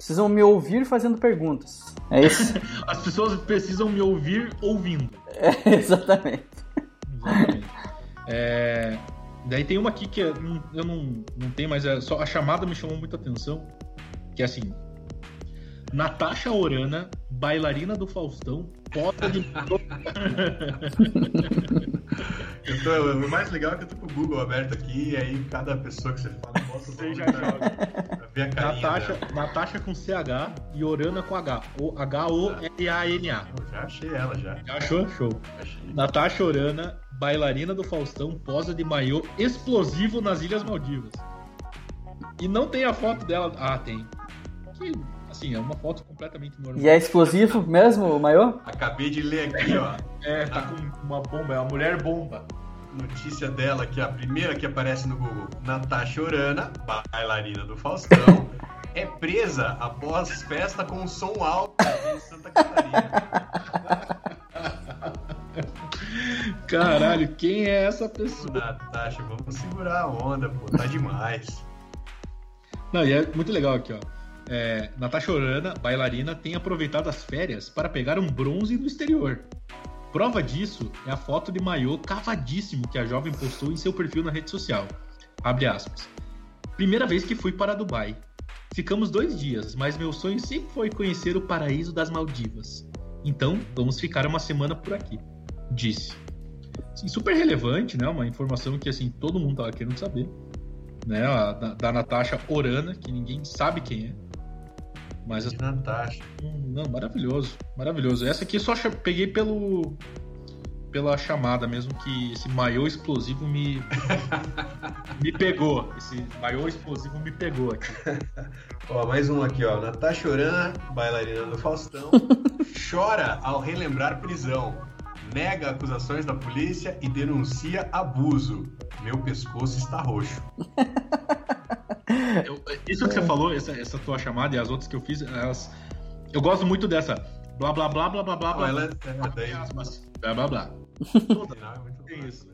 [0.00, 1.94] precisam me ouvir fazendo perguntas.
[2.10, 2.54] É isso?
[2.88, 5.10] As pessoas precisam me ouvir ouvindo.
[5.36, 6.46] É, exatamente.
[7.14, 7.66] Exatamente.
[8.26, 8.96] É,
[9.44, 12.64] daí tem uma aqui que não- eu não, não tenho, mas é só a chamada
[12.64, 13.66] me chamou muita atenção.
[14.34, 14.72] Que é assim:
[15.92, 19.44] Natasha Orana, bailarina do Faustão, foto de.
[22.64, 25.16] Eu tô- o mais legal é que eu tô com o Google aberto aqui e
[25.16, 28.28] aí cada pessoa que você fala, bota o Você nome já joga.
[28.34, 29.32] ver a carinha Natasha, dela.
[29.34, 31.62] Natasha com CH e Orana com H.
[31.80, 33.46] O H-O-L-A-N-A.
[33.58, 34.56] Eu já achei ela, já.
[34.66, 35.08] Já achou?
[35.08, 35.40] Show.
[35.60, 35.92] Achei.
[35.94, 41.12] Natasha Orana, bailarina do Faustão, posa de maiô explosivo nas Ilhas Maldivas.
[42.40, 43.52] E não tem a foto dela.
[43.58, 44.06] Ah, tem.
[44.78, 44.92] Que,
[45.40, 46.82] assim, é uma foto completamente normal.
[46.82, 48.60] E é explosivo mesmo, o maiô?
[48.66, 49.96] Acabei de ler aqui, ó.
[50.22, 52.44] É, tá com uma bomba, é uma mulher bomba.
[53.00, 55.48] Notícia dela aqui, a primeira que aparece no Google.
[55.64, 56.70] Natasha Orana,
[57.12, 58.50] bailarina do Faustão,
[58.94, 61.74] é presa após festa com som alto
[62.14, 63.10] em Santa Catarina.
[66.66, 68.52] Caralho, quem é essa pessoa?
[68.52, 71.64] Natasha, vamos segurar a onda, pô, tá demais.
[72.92, 74.19] Não, e é muito legal aqui, ó.
[74.52, 79.44] É, Natasha Orana, bailarina, tem aproveitado as férias para pegar um bronze no exterior.
[80.12, 84.24] Prova disso é a foto de maiô cavadíssimo que a jovem postou em seu perfil
[84.24, 84.88] na rede social.
[85.44, 86.08] Abre aspas.
[86.76, 88.16] Primeira vez que fui para Dubai.
[88.74, 92.84] Ficamos dois dias, mas meu sonho sempre foi conhecer o paraíso das Maldivas.
[93.24, 95.20] Então, vamos ficar uma semana por aqui.
[95.70, 96.12] Disse.
[97.06, 98.08] Super relevante, né?
[98.08, 100.28] Uma informação que assim todo mundo tava querendo saber
[101.06, 104.29] né, da, da Natasha Orana, que ninguém sabe quem é.
[105.26, 106.22] Mas De Natasha.
[106.42, 108.26] não, maravilhoso, maravilhoso.
[108.26, 109.96] Essa aqui eu só peguei pelo
[110.90, 113.82] pela chamada mesmo que esse maiô explosivo me
[115.22, 115.92] me pegou.
[115.96, 117.92] Esse maiô explosivo me pegou aqui.
[118.90, 119.80] Ó, mais um aqui, ó.
[119.80, 122.10] Natasha Orana, bailarina do Faustão,
[122.90, 124.74] chora ao relembrar prisão.
[125.32, 128.66] Nega acusações da polícia e denuncia abuso.
[129.04, 130.42] Meu pescoço está roxo.
[132.46, 135.22] Eu- isso que você falou, essa, essa tua chamada e as outras que eu fiz,
[135.22, 135.70] elas,
[136.32, 137.14] eu gosto muito dessa
[137.58, 138.68] blá blá blá blá blá blá blá.
[138.68, 140.70] ela é, é, Aspas, blá blá blá.
[142.08, 142.48] é isso.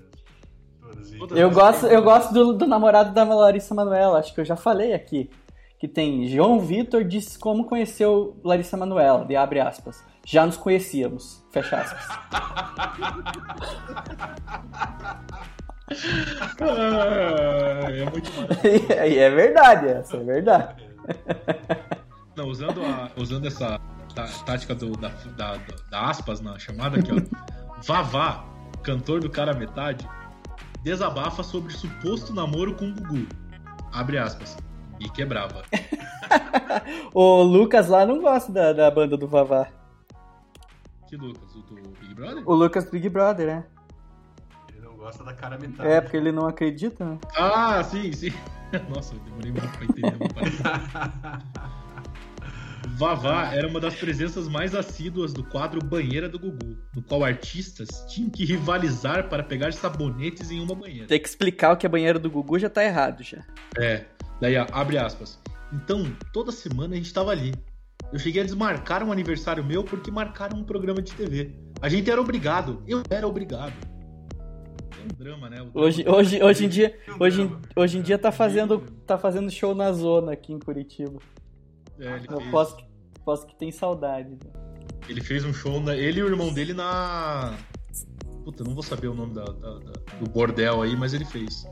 [1.34, 4.92] Eu gosto, eu gosto do, do namorado da Larissa Manoela, acho que eu já falei
[4.94, 5.28] aqui.
[5.78, 10.02] Que tem João Vitor diz como conheceu Larissa Manoela, de abre aspas.
[10.24, 12.06] Já nos conhecíamos, fecha aspas.
[16.60, 18.30] Ah, é muito.
[19.08, 20.84] E é verdade, essa é verdade.
[22.36, 23.80] Não, usando, a- usando essa
[24.14, 25.58] tá- tática do- da, da-
[25.90, 27.80] da aspas na chamada aqui, ó.
[27.82, 28.44] Vavá,
[28.82, 30.08] cantor do cara metade,
[30.82, 33.26] desabafa sobre suposto namoro com Gugu.
[33.92, 34.56] Abre aspas.
[35.00, 35.62] E quebrava.
[37.14, 39.68] O Lucas lá não gosta da, da banda do Vavá.
[41.08, 41.54] Que Lucas?
[41.54, 42.42] O do Big Brother?
[42.48, 43.64] O Lucas Big Brother, né?
[45.06, 45.88] Gosta da cara metade.
[45.88, 47.16] É, porque ele não acredita, né?
[47.36, 48.32] Ah, sim, sim.
[48.92, 51.44] Nossa, eu demorei muito pra entender uma parada.
[52.98, 58.04] Vavá era uma das presenças mais assíduas do quadro Banheira do Gugu, no qual artistas
[58.08, 61.06] tinham que rivalizar para pegar sabonetes em uma banheira.
[61.06, 63.44] Tem que explicar o que é banheiro do Gugu já tá errado já.
[63.78, 64.06] É,
[64.40, 65.38] daí ó, abre aspas.
[65.72, 67.54] Então, toda semana a gente tava ali.
[68.12, 71.54] Eu cheguei a desmarcar um aniversário meu porque marcaram um programa de TV.
[71.80, 73.95] A gente era obrigado, eu era obrigado.
[74.98, 75.56] É um drama, né?
[75.56, 79.50] Drama Hoje, hoje, hoje em dia, hoje, em- hoje em dia tá fazendo, tá fazendo
[79.50, 81.18] show na zona aqui em Curitiba.
[81.98, 82.76] É, ele, Eu fez, posso,
[83.24, 84.30] posso que tem saudade.
[84.30, 84.38] né?
[85.08, 87.54] ele fez um show, na- ele e o irmão dele na.
[88.44, 91.64] Puta, não vou saber o nome da- da- da- do bordel aí, mas ele fez.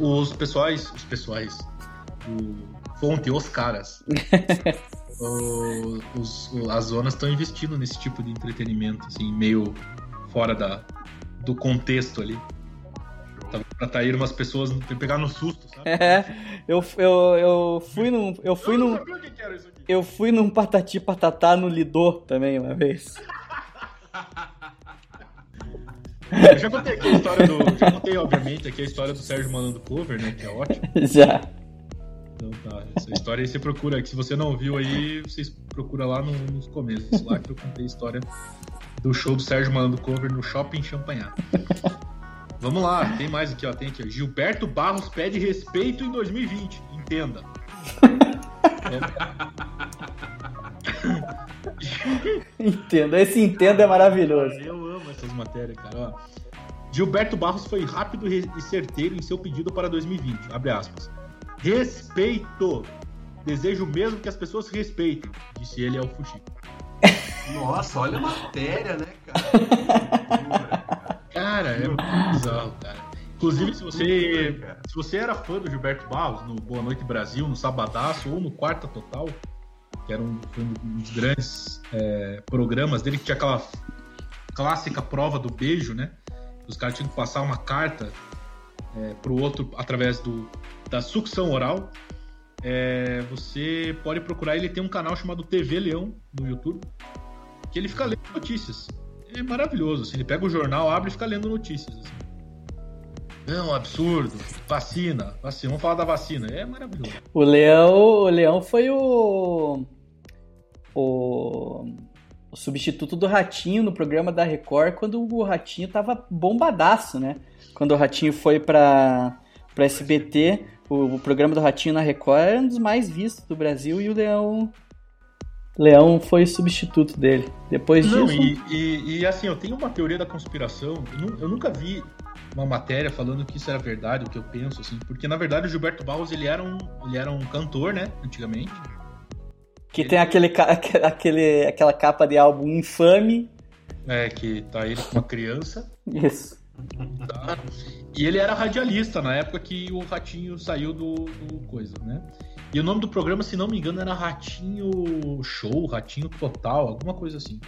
[0.00, 0.90] Os, pessoais.
[0.92, 1.58] Os pessoais.
[2.28, 4.02] O fonte, os caras.
[5.20, 9.74] o- os- as zonas estão investindo nesse tipo de entretenimento, assim, meio
[10.30, 10.84] fora da,
[11.44, 12.38] do contexto ali.
[13.50, 15.88] Tá- Pra atrair umas pessoas, pegar no susto, sabe?
[15.90, 16.24] É,
[16.66, 18.34] eu, eu, eu fui num.
[18.42, 18.96] Eu fui Eu não num.
[18.98, 19.82] sabia o que que era isso aqui.
[19.86, 23.14] Eu fui num patati patatá no Lidô também uma vez.
[26.52, 27.78] Eu já contei aqui a história do.
[27.78, 30.32] Já contei, obviamente, aqui a história do Sérgio Malandro Cover, né?
[30.32, 30.88] Que é ótimo.
[31.06, 31.40] Já.
[32.34, 36.04] Então tá, essa história aí você procura, que se você não viu aí, vocês procura
[36.06, 38.20] lá no, nos começos, lá que eu contei a história
[39.02, 41.34] do show do Sérgio Malandro Cover no Shopping Champanhar.
[42.60, 44.08] Vamos lá, tem mais aqui, ó, tem aqui, ó.
[44.08, 47.42] Gilberto Barros pede respeito em 2020, entenda.
[52.58, 54.54] Entendo, esse entendo é maravilhoso.
[54.60, 55.98] Eu amo essas matérias, cara.
[55.98, 56.18] Ó.
[56.92, 60.52] Gilberto Barros foi rápido e certeiro em seu pedido para 2020.
[60.52, 61.10] Abre aspas.
[61.58, 62.84] Respeito.
[63.44, 66.54] Desejo mesmo que as pessoas respeitem, disse ele ao Fuxico.
[67.52, 69.50] Nossa, olha a matéria, né, cara?
[71.32, 72.96] cara, é muito bizarro, cara.
[73.36, 77.54] Inclusive, se você, se você era fã do Gilberto Barros no Boa Noite Brasil, no
[77.54, 79.26] Sabadaço ou no Quarta Total,
[80.06, 83.62] que era um, um dos grandes é, programas dele, que tinha aquela
[84.54, 86.12] clássica prova do beijo, né?
[86.66, 88.10] Os caras tinham que passar uma carta
[88.96, 90.48] é, pro outro através do,
[90.88, 91.90] da sucção oral.
[92.66, 96.80] É, você pode procurar, ele tem um canal chamado TV Leão no YouTube,
[97.70, 98.88] que ele fica lendo notícias.
[99.36, 100.02] É maravilhoso.
[100.02, 101.94] Assim, ele pega o jornal, abre e fica lendo notícias.
[101.94, 102.24] Assim.
[103.46, 104.32] Não, absurdo.
[104.66, 105.70] Vacina, vacina.
[105.70, 106.46] Vamos falar da vacina.
[106.46, 107.12] É maravilhoso.
[107.34, 109.84] O Leão, o Leão foi o,
[110.94, 111.84] o,
[112.50, 117.36] o substituto do Ratinho no programa da Record quando o Ratinho tava bombadaço, né?
[117.74, 119.38] Quando o Ratinho foi para
[119.74, 123.56] para SBT, o, o, programa do Ratinho na Record era um dos mais vistos do
[123.56, 124.72] Brasil e o Leão
[125.78, 127.48] Leão foi substituto dele.
[127.68, 128.40] Depois Não, disso.
[128.70, 130.94] E, e, e, assim, eu tenho uma teoria da conspiração.
[131.20, 132.02] Eu, eu, nunca vi
[132.54, 134.98] uma matéria falando que isso era verdade, o que eu penso, assim.
[135.06, 138.06] Porque na verdade o Gilberto Barros ele era um, ele era um cantor, né?
[138.24, 138.72] Antigamente.
[139.92, 140.10] Que ele...
[140.10, 140.52] tem aquele,
[141.02, 143.50] aquele, aquela capa de álbum infame.
[144.06, 145.90] É, que tá ele com uma criança.
[146.06, 146.63] Isso.
[147.26, 147.58] Tá?
[148.16, 152.22] E ele era radialista na época que o Ratinho saiu do, do coisa, né?
[152.72, 154.90] E o nome do programa, se não me engano, era Ratinho
[155.42, 157.60] Show, Ratinho Total, alguma coisa assim.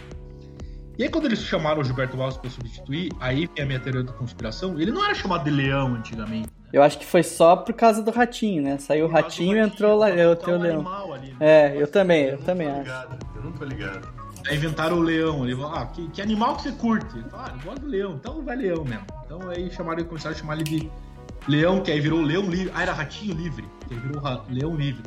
[0.97, 4.03] E aí, quando eles chamaram o Gilberto Barros para substituir, aí vem a minha teoria
[4.03, 4.79] da conspiração.
[4.79, 6.47] Ele não era chamado de Leão antigamente.
[6.47, 6.69] Né?
[6.73, 8.77] Eu acho que foi só por causa do Ratinho, né?
[8.79, 11.13] Saiu o Ratinho e entrou lá, eu o Leão.
[11.13, 11.35] Ali, né?
[11.39, 12.79] É, eu também, eu, eu também acho.
[12.79, 14.16] Ligado, eu não tô ligado.
[14.47, 15.45] Aí inventaram o leão.
[15.45, 17.17] Ele falou, ah, que, que animal que você curte?
[17.17, 18.13] Ele falou, ah, eu gosto do leão.
[18.15, 19.05] Então vai leão mesmo.
[19.25, 20.91] Então aí chamaram, começaram a chamar ele de
[21.47, 22.71] Leão, que aí virou Leão Livre.
[22.75, 25.03] Ah, era Ratinho Livre, que aí virou Leão Livre.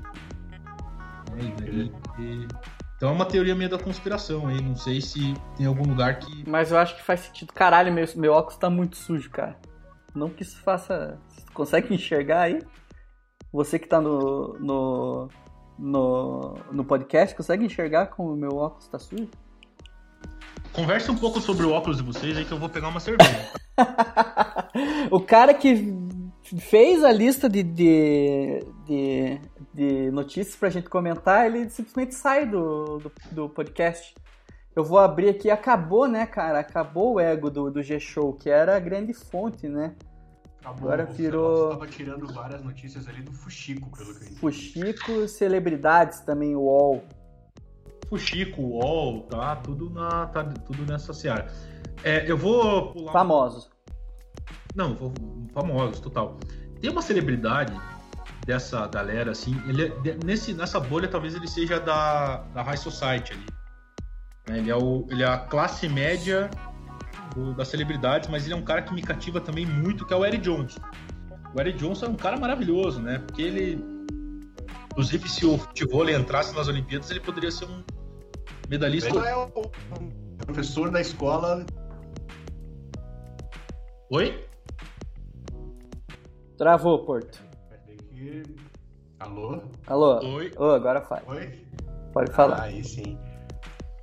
[1.37, 2.48] É, e,
[2.96, 4.61] então é uma teoria meio da conspiração aí.
[4.61, 6.48] Não sei se tem algum lugar que.
[6.48, 7.53] Mas eu acho que faz sentido.
[7.53, 9.57] Caralho, meu, meu óculos tá muito sujo, cara.
[10.14, 11.18] Não que isso faça.
[11.29, 12.59] Você consegue enxergar aí?
[13.53, 15.29] Você que tá no, no,
[15.80, 19.28] no, no podcast, consegue enxergar como o meu óculos tá sujo?
[20.72, 23.50] Converse um pouco sobre o óculos de vocês aí que eu vou pegar uma cerveja.
[25.10, 25.92] o cara que
[26.58, 29.40] fez a lista de, de, de,
[29.74, 34.14] de notícias pra gente comentar, ele simplesmente sai do, do, do, podcast.
[34.76, 36.60] Eu vou abrir aqui, acabou, né, cara?
[36.60, 39.94] Acabou o ego do, do G-Show, que era a grande fonte, né?
[40.70, 41.68] Acabou, Agora virou.
[41.68, 44.40] Você tava tirando várias notícias ali do Fuxico, pelo que eu entendi.
[44.40, 47.04] Fuxico, celebridades também, o UOL.
[48.09, 49.56] Fuxico, UOL, tá?
[49.56, 51.52] Tudo, na, tá, tudo nessa seara.
[52.04, 53.12] É, eu vou pular.
[53.12, 53.70] Famosos.
[54.74, 54.96] Não,
[55.52, 56.38] famosos, total.
[56.80, 57.74] Tem uma celebridade
[58.46, 63.33] dessa galera, assim, ele é, nesse, nessa bolha talvez ele seja da, da High Society
[63.33, 64.59] ali.
[64.59, 66.50] Ele é, o, ele é a classe média
[67.34, 70.16] do, das celebridades, mas ele é um cara que me cativa também muito, que é
[70.16, 70.80] o Eric Johnson.
[71.54, 73.18] O Eric Johnson é um cara maravilhoso, né?
[73.18, 73.84] Porque ele,
[74.90, 77.82] inclusive, se o futebol entrasse nas Olimpíadas, ele poderia ser um
[78.68, 79.08] medalhista.
[79.08, 79.48] Ele é o
[80.46, 81.64] professor da escola.
[84.10, 84.44] Oi?
[86.56, 87.42] Travou, Porto.
[89.18, 89.62] Alô?
[89.86, 90.36] Alô?
[90.36, 90.52] Oi?
[90.56, 91.26] Oh, agora faz.
[91.26, 91.64] Oi?
[92.12, 92.62] Pode falar.
[92.62, 93.18] Aí sim.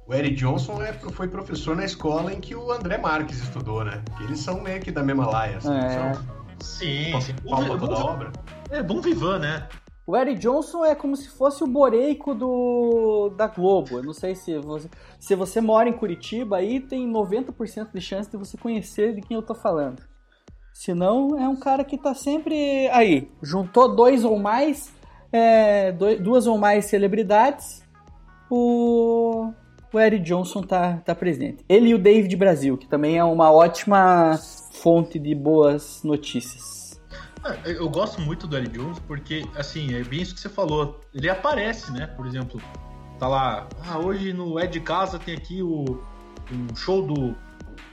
[0.07, 4.01] O Eric Johnson é, foi professor na escola em que o André Marques estudou, né?
[4.17, 5.89] Que eles são meio que da mesma laia, assim, é.
[5.89, 6.23] são?
[6.61, 7.35] Sim, sim.
[7.47, 8.31] Palma da obra.
[8.71, 9.67] É, bom vivan, né?
[10.05, 13.97] O Eric Johnson é como se fosse o Boreico do da Globo.
[13.97, 14.89] Eu não sei se você,
[15.19, 19.35] se você mora em Curitiba, aí tem 90% de chance de você conhecer de quem
[19.35, 20.01] eu tô falando.
[20.71, 23.29] Se não, é um cara que tá sempre aí.
[23.41, 24.93] Juntou dois ou mais,
[25.33, 27.83] é, dois, duas ou mais celebridades,
[28.49, 29.51] o,
[29.91, 31.63] o Eric Johnson tá, tá presente.
[31.67, 34.37] Ele e o David Brasil, que também é uma ótima
[34.71, 36.99] fonte de boas notícias.
[37.65, 40.99] É, eu gosto muito do Eric Johnson porque, assim, é bem isso que você falou.
[41.13, 42.07] Ele aparece, né?
[42.07, 42.61] Por exemplo,
[43.17, 47.35] tá lá, ah, hoje no É de Casa tem aqui o, o show do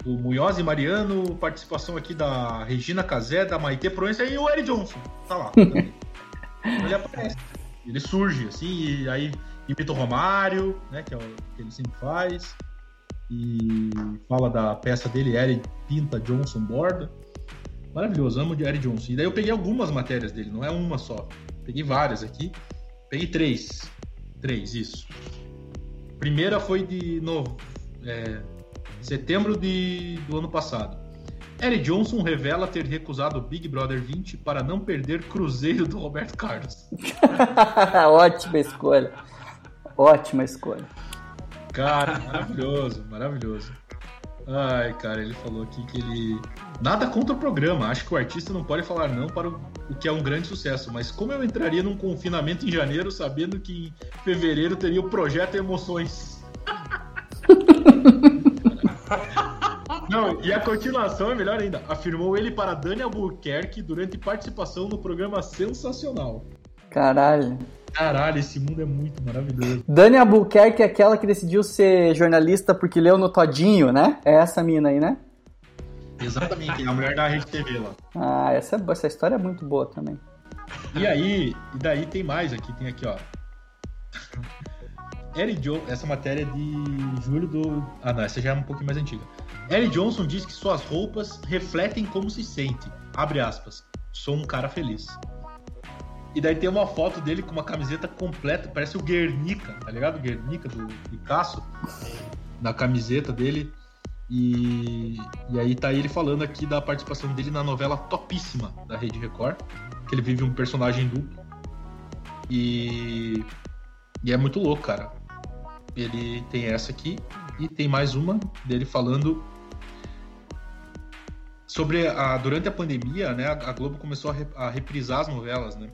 [0.05, 4.64] do Munhoz e Mariano, participação aqui da Regina Casé, da Maite Proença e o Eric
[4.64, 4.99] Johnson.
[5.26, 5.53] Tá lá.
[5.57, 7.36] ele aparece.
[7.86, 9.32] ele surge, assim, e aí
[9.69, 11.03] imita o Romário, né?
[11.03, 12.55] Que é o que ele sempre faz.
[13.31, 13.91] E
[14.29, 17.11] fala da peça dele, Eric Pinta Johnson Borda.
[17.95, 19.12] Maravilhoso, amo de Eric Johnson.
[19.12, 21.29] E daí eu peguei algumas matérias dele, não é uma só.
[21.65, 22.51] Peguei várias aqui.
[23.09, 23.91] Peguei três.
[24.41, 25.07] Três, isso.
[26.19, 27.57] Primeira foi de no,
[28.05, 28.41] é,
[29.01, 30.99] setembro de, do ano passado.
[31.62, 36.37] Eric Johnson revela ter recusado o Big Brother 20 para não perder Cruzeiro do Roberto
[36.37, 36.89] Carlos.
[38.11, 39.12] Ótima escolha.
[39.97, 40.84] Ótima escolha.
[41.72, 43.72] Cara, maravilhoso, maravilhoso.
[44.47, 46.40] Ai, cara, ele falou aqui que ele.
[46.82, 49.61] Nada contra o programa, acho que o artista não pode falar não para o,
[49.99, 53.86] que é um grande sucesso, mas como eu entraria num confinamento em janeiro sabendo que
[53.86, 56.45] em fevereiro teria o projeto Emoções?
[60.09, 61.82] Não, e a continuação é melhor ainda.
[61.88, 66.47] Afirmou ele para Dani Albuquerque durante participação no programa Sensacional.
[66.95, 67.59] Caralho.
[67.92, 69.82] Caralho, esse mundo é muito maravilhoso.
[69.88, 74.20] Dani Albuquerque é aquela que decidiu ser jornalista porque leu no Todinho, né?
[74.24, 75.16] É essa mina aí, né?
[76.20, 77.90] Exatamente, é a mulher da Rede TV lá.
[78.14, 80.18] Ah, essa, é essa história é muito boa também.
[80.95, 83.16] E aí, e daí tem mais aqui, tem aqui, ó.
[85.36, 87.84] Eric Johnson, essa matéria é de julho do.
[88.05, 89.24] Ah, não, essa já é um pouquinho mais antiga.
[89.68, 92.88] Eric Johnson diz que suas roupas refletem como se sente.
[93.16, 93.84] Abre aspas.
[94.12, 95.09] Sou um cara feliz.
[96.35, 100.16] E daí tem uma foto dele com uma camiseta completa, parece o Guernica, tá ligado?
[100.16, 101.62] O Guernica do Picasso,
[102.61, 103.72] na camiseta dele.
[104.28, 105.18] E,
[105.51, 109.57] e aí tá ele falando aqui da participação dele na novela topíssima da Rede Record,
[110.09, 111.45] que ele vive um personagem duplo.
[112.51, 113.45] E,
[114.24, 115.12] e é muito louco, cara.
[115.95, 117.16] Ele tem essa aqui
[117.61, 119.45] e tem mais uma dele falando
[121.75, 123.49] sobre a durante a pandemia, né?
[123.49, 125.91] A Globo começou a, re, a reprisar as novelas, né?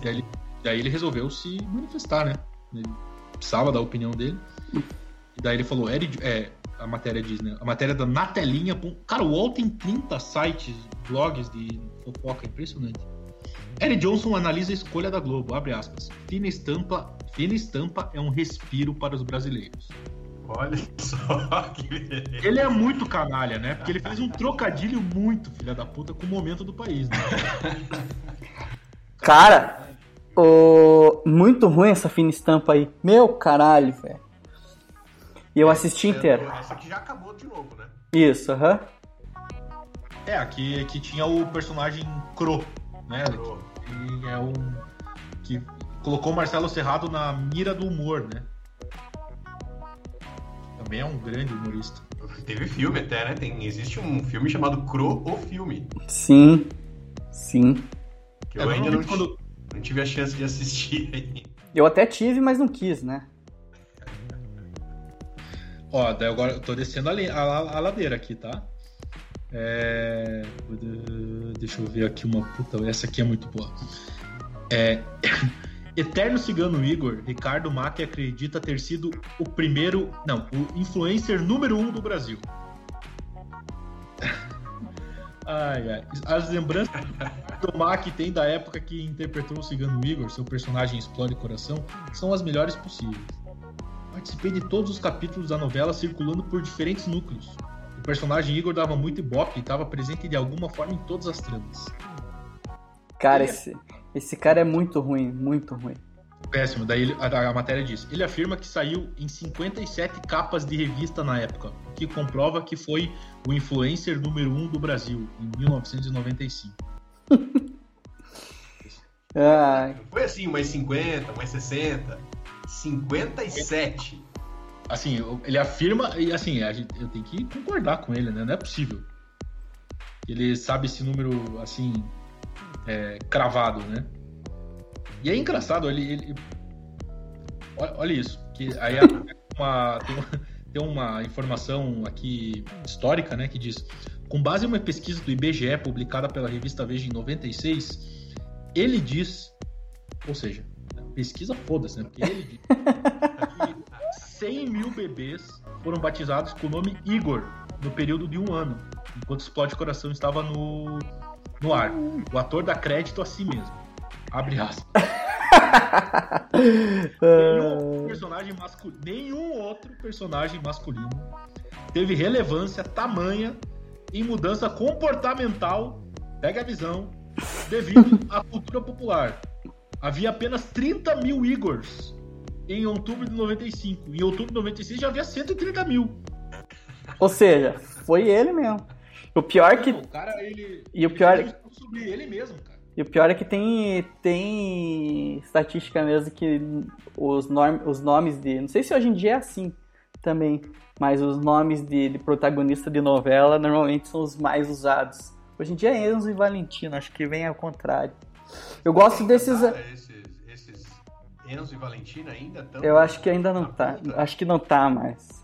[0.00, 0.24] Daí ele,
[0.62, 2.34] daí ele resolveu se manifestar, né?
[2.72, 2.84] Ele
[3.32, 4.38] precisava da opinião dele.
[4.72, 7.56] E daí ele falou, é, a matéria diz, né?
[7.60, 8.80] A matéria da Natelinha.
[9.04, 10.76] Cara, o UOL tem 30 sites,
[11.08, 13.00] blogs de fofoca, impressionante.
[13.80, 16.08] Eric Johnson analisa a escolha da Globo, abre aspas.
[16.28, 19.88] Fina estampa, fina estampa é um respiro para os brasileiros.
[20.48, 21.88] Olha só que
[22.46, 23.74] Ele é muito canalha, né?
[23.74, 27.16] Porque ele fez um trocadilho muito, filha da puta, com o momento do país, né?
[29.18, 29.88] Cara,
[30.36, 31.22] o...
[31.26, 32.88] muito ruim essa fina estampa aí.
[33.02, 34.20] Meu caralho, velho.
[35.54, 36.50] E eu assisti inteiro.
[36.52, 37.86] Essa aqui já acabou de novo, né?
[38.12, 38.72] Isso, aham.
[38.72, 38.96] Uhum.
[40.26, 42.64] É, aqui, aqui tinha o personagem Cro,
[43.08, 43.24] né?
[43.24, 43.62] Cro.
[43.86, 44.52] Que é um.
[45.42, 45.62] que
[46.02, 48.42] colocou o Marcelo Serrado na mira do humor, né?
[50.86, 52.00] Também é um grande humorista.
[52.44, 53.34] Teve filme até, né?
[53.34, 55.84] Tem, existe um filme chamado Cro, o filme.
[56.06, 56.64] Sim.
[57.32, 57.82] Sim.
[58.48, 59.36] Que eu é, ainda não, quando...
[59.74, 61.42] não tive a chance de assistir aí.
[61.74, 63.26] Eu até tive, mas não quis, né?
[65.90, 68.62] Ó, daí agora eu tô descendo a, a, a ladeira aqui, tá?
[69.50, 70.42] É...
[71.58, 72.88] Deixa eu ver aqui uma puta.
[72.88, 73.74] Essa aqui é muito boa.
[74.72, 75.02] É...
[75.96, 80.10] Eterno Cigano Igor, Ricardo Mack acredita ter sido o primeiro.
[80.26, 82.38] Não, o influencer número um do Brasil.
[85.46, 86.04] ai, ai.
[86.26, 90.98] As lembranças que o Mack tem da época que interpretou o Cigano Igor, seu personagem
[90.98, 91.82] Explode Coração,
[92.12, 93.16] são as melhores possíveis.
[94.12, 97.56] Participei de todos os capítulos da novela circulando por diferentes núcleos.
[97.98, 101.38] O personagem Igor dava muito ibope e estava presente de alguma forma em todas as
[101.38, 101.86] tramas.
[103.18, 103.74] Cara, esse,
[104.16, 105.94] esse cara é muito ruim, muito ruim.
[106.50, 106.86] Péssimo.
[106.86, 111.22] Daí ele, a, a, matéria diz: ele afirma que saiu em 57 capas de revista
[111.22, 113.12] na época, o que comprova que foi
[113.46, 116.74] o influencer número um do Brasil em 1995.
[119.36, 119.94] ah.
[120.10, 122.18] Foi assim, umas 50, umas 60,
[122.66, 124.24] 57.
[124.88, 128.44] Assim, ele afirma, e assim, eu tenho que concordar com ele, né?
[128.44, 129.02] Não é possível.
[130.28, 131.92] Ele sabe esse número, assim,
[132.86, 134.04] é, cravado, né?
[135.22, 136.34] E é engraçado, ele, ele
[137.76, 138.94] olha isso, que aí
[139.56, 140.26] uma, tem, uma,
[140.72, 143.84] tem uma informação aqui histórica, né, que diz,
[144.28, 148.34] com base em uma pesquisa do IBGE publicada pela revista Veja em 96,
[148.74, 149.52] ele diz,
[150.28, 150.64] ou seja,
[151.14, 156.96] pesquisa foda-se, né, porque ele diz que 100 mil bebês foram batizados com o nome
[157.04, 157.42] Igor
[157.82, 158.76] no período de um ano,
[159.16, 160.98] enquanto Explode Coração estava no,
[161.60, 161.90] no ar.
[162.32, 163.72] O ator dá crédito a si mesmo.
[164.30, 164.84] Abre aspas.
[167.22, 171.08] nenhum, personagem masculino, nenhum outro personagem masculino
[171.92, 173.56] teve relevância tamanha
[174.12, 176.02] em mudança comportamental,
[176.40, 177.10] pega a visão,
[177.68, 179.40] devido à cultura popular.
[180.00, 182.14] havia apenas 30 mil Igors
[182.68, 184.14] em outubro de 95.
[184.14, 186.10] Em outubro de 96 já havia 130 mil.
[187.18, 188.86] Ou seja, foi ele mesmo.
[189.36, 189.90] O pior é que.
[189.90, 190.82] O cara, ele.
[190.94, 192.78] E o pior ele sobre ele mesmo, cara.
[192.96, 196.58] E o pior é que tem, tem estatística mesmo que
[197.14, 198.58] os, norm, os nomes de.
[198.58, 199.74] Não sei se hoje em dia é assim
[200.22, 200.62] também,
[200.98, 205.34] mas os nomes de, de protagonista de novela normalmente são os mais usados.
[205.58, 208.14] Hoje em dia é Enzo e Valentino, acho que vem ao contrário.
[208.82, 209.62] Eu gosto desses.
[209.62, 210.08] Esses,
[210.48, 210.86] esses
[211.46, 212.82] Enzo e Valentina ainda estão.
[212.82, 213.98] Eu acho que ainda não tá.
[214.16, 215.35] Acho que não tá mais.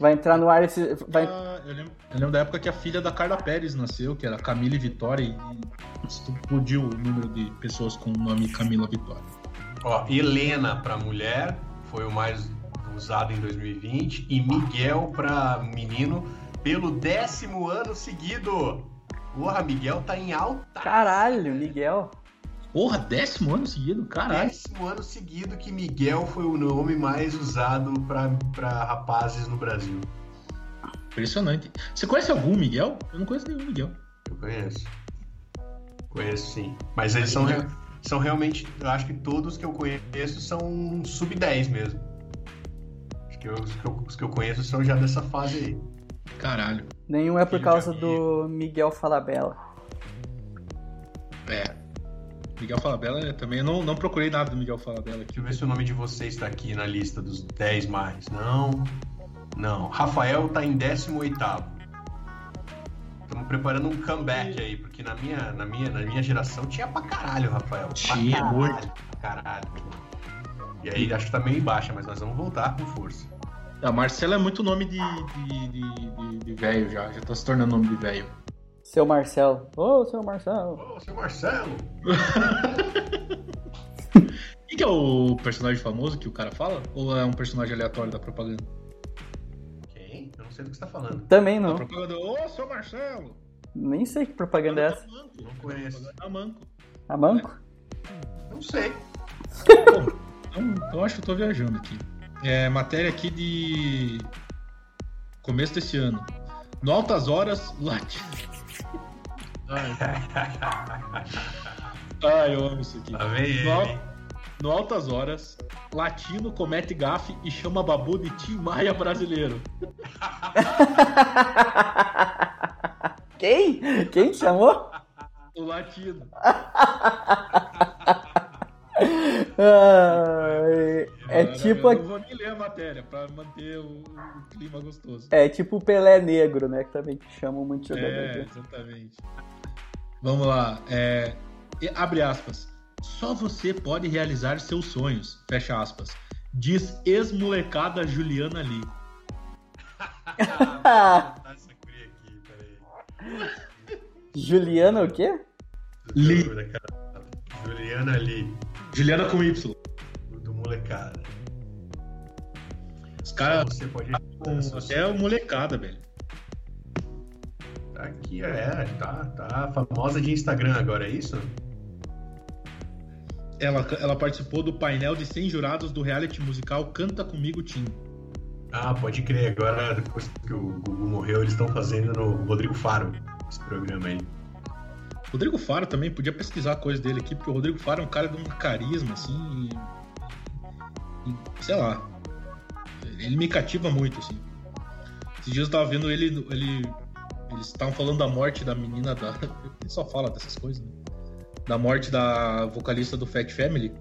[0.00, 0.96] Vai entrar no ar esse.
[1.06, 1.26] Vai...
[1.26, 4.26] Ah, eu, lembro, eu, lembro, da época que a filha da Carla Pérez nasceu, que
[4.26, 9.22] era Camila Vitória, e explodiu o número de pessoas com o nome Camila Vitória.
[9.84, 11.58] Ó, Helena para mulher
[11.90, 12.50] foi o mais
[12.96, 16.24] usado em 2020 e Miguel para menino
[16.62, 18.82] pelo décimo ano seguido.
[19.34, 20.80] Porra, Miguel tá em alta.
[20.80, 22.10] Caralho, Miguel.
[22.72, 24.04] Porra, décimo ano seguido?
[24.06, 24.48] Caralho.
[24.48, 30.00] Décimo ano seguido que Miguel foi o nome mais usado para rapazes no Brasil.
[31.06, 31.70] Impressionante.
[31.94, 32.96] Você conhece algum Miguel?
[33.12, 33.90] Eu não conheço nenhum Miguel.
[34.28, 34.86] Eu conheço.
[36.10, 36.76] Conheço sim.
[36.96, 37.46] Mas eles são,
[38.02, 38.66] são realmente.
[38.80, 42.00] Eu acho que todos que eu conheço são sub-10 mesmo.
[43.28, 45.80] Acho que eu, os, que eu, os que eu conheço são já dessa fase aí.
[46.38, 46.86] Caralho.
[47.08, 49.56] Nenhum é por causa do Miguel Falabella.
[51.48, 51.79] É.
[52.60, 53.60] Miguel Falabella também.
[53.60, 55.34] Eu não, não procurei nada do Miguel Falabella aqui.
[55.34, 58.28] Deixa eu ver se o nome de vocês está aqui na lista dos 10 mais.
[58.28, 58.84] Não.
[59.56, 59.88] Não.
[59.88, 61.34] Rafael tá em 18.
[63.22, 67.02] Estamos preparando um comeback aí, porque na minha, na minha, na minha geração tinha pra
[67.02, 67.88] caralho, Rafael.
[67.88, 68.92] Tinha pra caralho, muito.
[69.20, 69.68] Pra caralho.
[70.82, 73.26] E aí acho que tá meio baixa, mas nós vamos voltar com força.
[73.82, 77.10] A Marcela é muito nome de, de, de, de velho já.
[77.12, 78.26] Já tá se tornando nome de velho.
[78.90, 79.70] Seu Marcelo.
[79.76, 80.74] Ô, oh, seu Marcelo.
[80.74, 81.76] Ô, oh, seu Marcelo.
[84.66, 86.82] Quem que é o personagem famoso que o cara fala?
[86.92, 88.64] Ou é um personagem aleatório da propaganda?
[89.90, 90.32] Quem?
[90.36, 91.24] Eu não sei do que você tá falando.
[91.28, 91.76] Também não.
[91.76, 93.36] Propaganda, ô, oh, seu Marcelo.
[93.76, 95.06] Nem sei que propaganda é essa.
[95.06, 95.36] Manco.
[95.40, 96.10] Não conheço.
[96.20, 96.60] A Manco.
[97.08, 97.60] A Manco?
[98.50, 98.90] Não sei.
[100.52, 101.96] Bom, então, eu acho que eu tô viajando aqui.
[102.42, 104.18] É, matéria aqui de
[105.42, 106.26] começo desse ano.
[106.82, 108.59] No Altas Horas, Latino.
[112.24, 112.54] Ai.
[112.54, 113.12] Eu amo isso aqui.
[113.12, 114.10] Tá no,
[114.62, 115.56] no Altas Horas,
[115.94, 119.58] Latino comete gafe e chama Babu de Tim Maia brasileiro.
[123.38, 124.04] Quem?
[124.06, 124.90] Quem chamou?
[125.54, 126.28] O Latino.
[129.58, 130.60] Ah,
[131.28, 131.92] é tipo.
[131.92, 135.28] Eu não vou nem ler a matéria pra manter o, o, clima gostoso.
[135.30, 136.84] É tipo o Pelé Negro, né?
[136.84, 138.08] Que também chamam muito jogador.
[138.08, 139.16] É, exatamente.
[140.22, 140.80] Vamos lá.
[140.90, 141.34] É,
[141.94, 142.68] abre aspas.
[143.02, 145.42] Só você pode realizar seus sonhos.
[145.48, 146.10] Fecha aspas.
[146.52, 148.82] Diz ex-molecada Juliana Lee.
[154.34, 155.40] Juliana o quê?
[156.14, 156.44] Lee.
[157.64, 158.69] Juliana Lee.
[158.94, 159.74] Juliana com Y.
[160.42, 161.20] Do molecada.
[163.22, 163.74] Os caras.
[163.74, 164.10] Você pode.
[164.12, 165.98] Até o molecada, velho.
[167.94, 168.84] Tá aqui, é.
[168.98, 171.40] Tá, tá famosa de Instagram agora, é isso?
[173.58, 177.84] Ela, ela participou do painel de 100 jurados do reality musical Canta Comigo Tim.
[178.72, 179.52] Ah, pode crer.
[179.52, 183.12] Agora, depois que o Gugu morreu, eles estão fazendo no Rodrigo Faro
[183.48, 184.18] esse programa aí.
[185.32, 188.28] Rodrigo Faro também, podia pesquisar coisa dele aqui, porque o Rodrigo Faro é um cara
[188.28, 189.68] de um carisma, assim.
[191.26, 192.08] E, e, sei lá.
[193.18, 194.38] Ele me cativa muito, assim.
[195.40, 196.46] Esses dias eu tava vendo ele.
[196.50, 196.82] ele
[197.52, 199.30] eles estavam falando da morte da menina da.
[199.82, 200.92] Ele só fala dessas coisas, né?
[201.66, 203.92] Da morte da vocalista do Fat Family.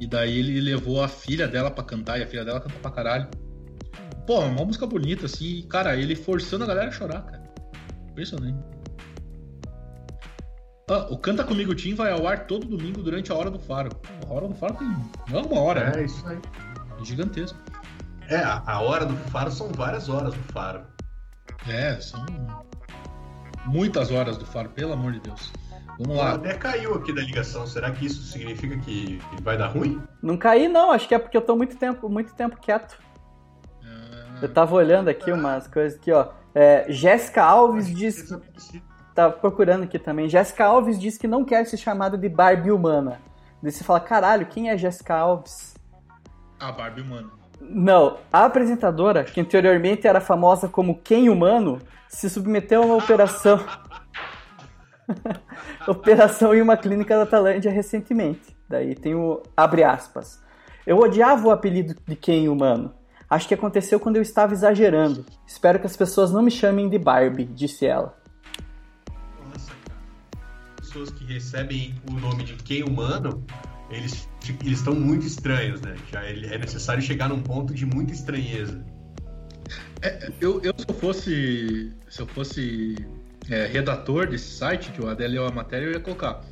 [0.00, 2.90] E daí ele levou a filha dela para cantar, e a filha dela canta pra
[2.90, 3.28] caralho.
[4.26, 7.42] Pô, uma música bonita, assim, e, cara, ele forçando a galera a chorar, cara.
[8.10, 8.75] Impressionante.
[10.88, 13.90] Ah, o Canta Comigo Tim vai ao ar todo domingo durante a Hora do Faro.
[14.28, 14.86] A Hora do Faro tem.
[15.28, 16.04] Não é uma hora, É, né?
[16.04, 16.38] isso aí.
[17.00, 17.58] É gigantesco.
[18.28, 20.82] É, a, a hora do Faro são várias horas do Faro.
[21.68, 22.24] É, são
[23.64, 25.52] muitas horas do Faro, pelo amor de Deus.
[25.98, 26.34] Vamos lá.
[26.34, 27.66] Até caiu aqui da ligação.
[27.66, 30.00] Será que isso significa que vai dar ruim?
[30.22, 30.92] Não caí, não.
[30.92, 32.96] Acho que é porque eu tô muito tempo, muito tempo quieto.
[33.82, 36.28] Ah, Eu tava olhando aqui umas coisas aqui, ó.
[36.54, 38.82] É, Jéssica Alves diz que.
[39.16, 40.28] Tá procurando aqui também.
[40.28, 43.18] Jéssica Alves diz que não quer ser chamada de Barbie humana.
[43.62, 45.74] Daí você fala, caralho, quem é Jéssica Alves?
[46.60, 47.30] A Barbie humana.
[47.58, 53.58] Não, a apresentadora, que anteriormente era famosa como Quem Humano, se submeteu a uma operação.
[55.88, 58.54] operação em uma clínica da Tailândia recentemente.
[58.68, 60.38] Daí tem o abre aspas.
[60.86, 62.92] Eu odiava o apelido de Ken humano.
[63.30, 65.24] Acho que aconteceu quando eu estava exagerando.
[65.46, 68.25] Espero que as pessoas não me chamem de Barbie, disse ela.
[70.96, 73.44] Pessoas que recebem o nome de Ken humano,
[73.90, 74.26] eles
[74.64, 75.94] eles estão muito estranhos, né?
[76.10, 78.82] Já é necessário chegar num ponto de muita estranheza.
[80.00, 82.96] É, eu, eu, se eu fosse, se eu fosse
[83.50, 86.42] é, redator desse site, que o Adé leu a matéria, eu ia colocar.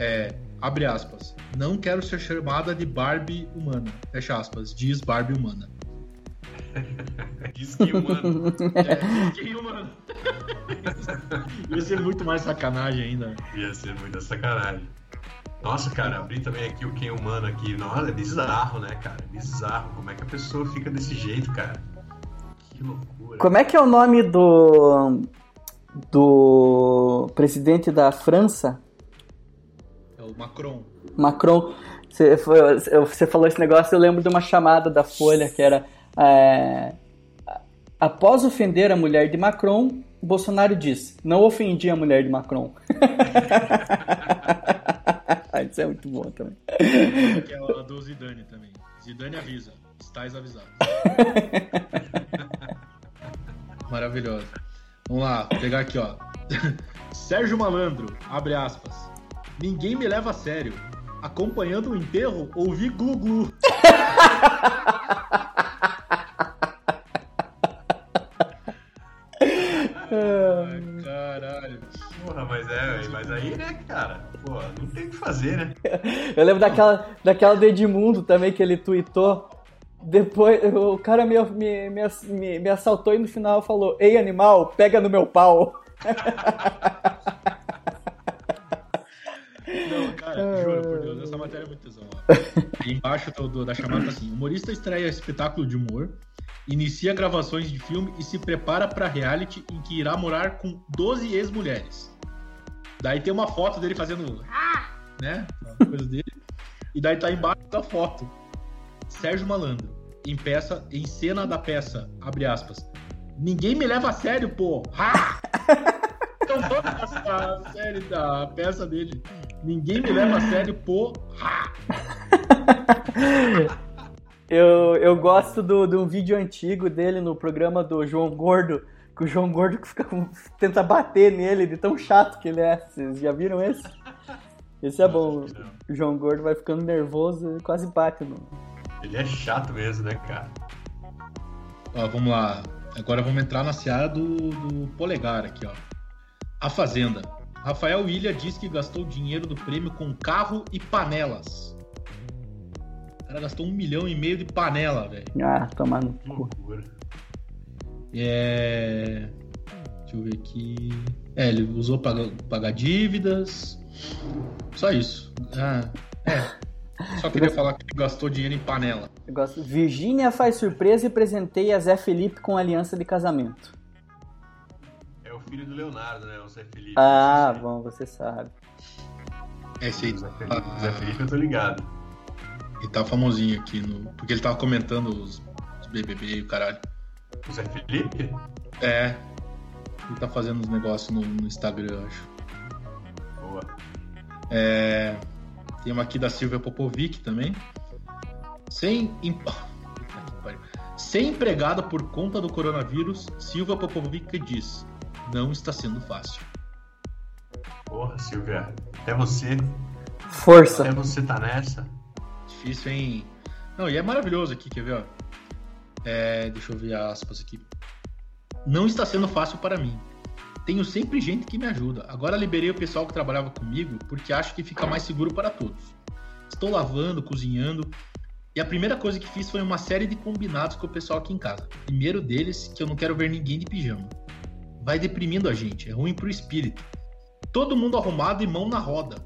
[0.00, 1.36] É, abre aspas.
[1.56, 3.92] Não quero ser chamada de Barbie humana.
[4.10, 4.74] Fecha aspas.
[4.74, 5.70] Diz Barbie humana.
[7.54, 8.52] diz que humano.
[8.74, 8.94] é,
[9.30, 9.90] diz que humano.
[11.70, 13.34] Ia ser muito mais sacanagem ainda.
[13.54, 14.88] Ia ser muita sacanagem.
[15.62, 17.76] Nossa, cara, abri também aqui o quem humano aqui.
[17.76, 19.16] Nossa, é bizarro, né, cara?
[19.22, 19.90] É bizarro.
[19.94, 21.74] Como é que a pessoa fica desse jeito, cara?
[22.70, 23.38] Que loucura.
[23.38, 25.20] Como é que é o nome do
[26.10, 28.80] do presidente da França?
[30.16, 30.82] É o Macron.
[31.16, 31.74] Macron.
[32.08, 35.86] Você, foi, você falou esse negócio, eu lembro de uma chamada da Folha que era
[36.18, 36.92] é,
[37.98, 42.74] após ofender a mulher de Macron, Bolsonaro disse: não ofendi a mulher de Macron.
[45.70, 46.56] Isso é muito bom também.
[47.38, 48.72] Aquela do Zidane também.
[49.02, 49.72] Zidane avisa.
[50.00, 50.70] Estais avisados.
[53.90, 54.46] Maravilhoso.
[55.08, 56.16] Vamos lá, vou pegar aqui, ó.
[57.12, 59.10] Sérgio Malandro, abre aspas.
[59.60, 60.72] Ninguém me leva a sério.
[61.22, 63.52] Acompanhando o enterro, ouvi glu-glu.
[72.40, 74.20] Porra, mas é, mas aí, né, cara?
[74.44, 75.74] Pô, não tem o que fazer, né?
[76.36, 79.50] Eu lembro daquela, daquela do Edmundo também que ele tweetou.
[80.02, 85.00] Depois, o cara me, me, me, me assaltou e no final falou: Ei, animal, pega
[85.00, 85.82] no meu pau.
[89.90, 92.04] Não, cara, juro por Deus, essa matéria é muito tesão.
[92.86, 96.08] embaixo do, do, da chamada tá assim: humorista estreia espetáculo de humor,
[96.66, 101.34] inicia gravações de filme e se prepara para reality em que irá morar com 12
[101.34, 102.10] ex-mulheres.
[103.02, 104.44] Daí tem uma foto dele fazendo.
[105.22, 105.46] né?
[105.78, 106.24] Coisa dele.
[106.94, 108.28] E daí tá embaixo da foto.
[109.08, 109.88] Sério Malandro,
[110.26, 112.78] em peça, em cena da peça, abre aspas.
[113.38, 114.82] Ninguém me leva a sério, pô!
[114.96, 115.40] Ha!
[116.42, 116.58] Então
[117.26, 119.22] a série da peça dele.
[119.62, 121.12] Ninguém me leva a sério, pô!
[121.40, 121.72] Ha!
[124.48, 128.82] Eu, eu gosto de um vídeo antigo dele no programa do João Gordo,
[129.24, 130.06] o João Gordo fica,
[130.58, 132.76] tenta bater nele de tão chato que ele é.
[132.76, 133.82] Vocês já viram esse?
[134.82, 135.44] Esse é bom.
[135.88, 138.36] O João Gordo vai ficando nervoso e quase bate no,
[139.02, 140.50] ele é chato mesmo, né, cara?
[141.94, 142.62] Ó, vamos lá.
[142.96, 145.72] Agora vamos entrar na seara do, do polegar aqui, ó.
[146.60, 147.22] A Fazenda.
[147.56, 151.76] Rafael Ilha diz que gastou dinheiro do prêmio com carro e panelas.
[153.22, 155.24] O cara gastou um milhão e meio de panela, velho.
[155.42, 156.48] Ah, tomar no cu.
[158.14, 159.28] É.
[160.00, 160.88] Deixa eu ver aqui.
[161.36, 163.78] É, ele usou pagar, pagar dívidas.
[164.74, 165.32] Só isso.
[165.56, 165.88] Ah,
[166.26, 166.60] é.
[167.20, 169.08] Só queria falar que gastou dinheiro em panela.
[169.26, 169.62] Eu gosto.
[169.62, 173.72] Virgínia faz surpresa e presenteia Zé Felipe com aliança de casamento.
[175.24, 176.38] É o filho do Leonardo, né?
[176.40, 176.94] O Zé Felipe.
[176.96, 178.50] Ah, bom, você sabe.
[179.80, 180.18] É esse aí.
[180.18, 181.82] Zé Felipe, ah, Zé Felipe eu tô ligado.
[182.80, 184.12] Ele tá famosinho aqui no.
[184.14, 185.42] Porque ele tava comentando os,
[185.80, 186.78] os BBB e o caralho.
[187.48, 188.30] O Zé Felipe?
[188.80, 189.14] É.
[190.08, 192.28] Ele tá fazendo uns negócios no, no Instagram, eu acho.
[193.40, 193.60] Boa.
[194.50, 195.16] É.
[195.82, 197.54] Tem uma aqui da Silvia Popovic também.
[198.68, 199.14] Sem,
[200.96, 204.86] Sem empregada por conta do coronavírus, Silvia Popovic diz:
[205.32, 206.42] Não está sendo fácil.
[207.86, 208.72] Porra, Silvia.
[209.00, 209.56] Até você.
[210.30, 210.82] Força.
[210.82, 211.86] Até você tá nessa.
[212.46, 213.26] Difícil, hein?
[213.78, 214.94] Não, e é maravilhoso aqui, quer ver?
[214.94, 215.19] Ó?
[216.04, 217.60] É, deixa eu ver aspas aqui.
[218.66, 219.98] Não está sendo fácil para mim.
[220.66, 222.04] Tenho sempre gente que me ajuda.
[222.08, 225.82] Agora liberei o pessoal que trabalhava comigo porque acho que fica mais seguro para todos.
[226.48, 227.88] Estou lavando, cozinhando.
[228.54, 231.32] E a primeira coisa que fiz foi uma série de combinados com o pessoal aqui
[231.32, 231.68] em casa.
[231.86, 234.08] Primeiro deles, que eu não quero ver ninguém de pijama.
[234.82, 236.84] Vai deprimindo a gente, é ruim pro espírito.
[237.52, 239.16] Todo mundo arrumado e mão na roda.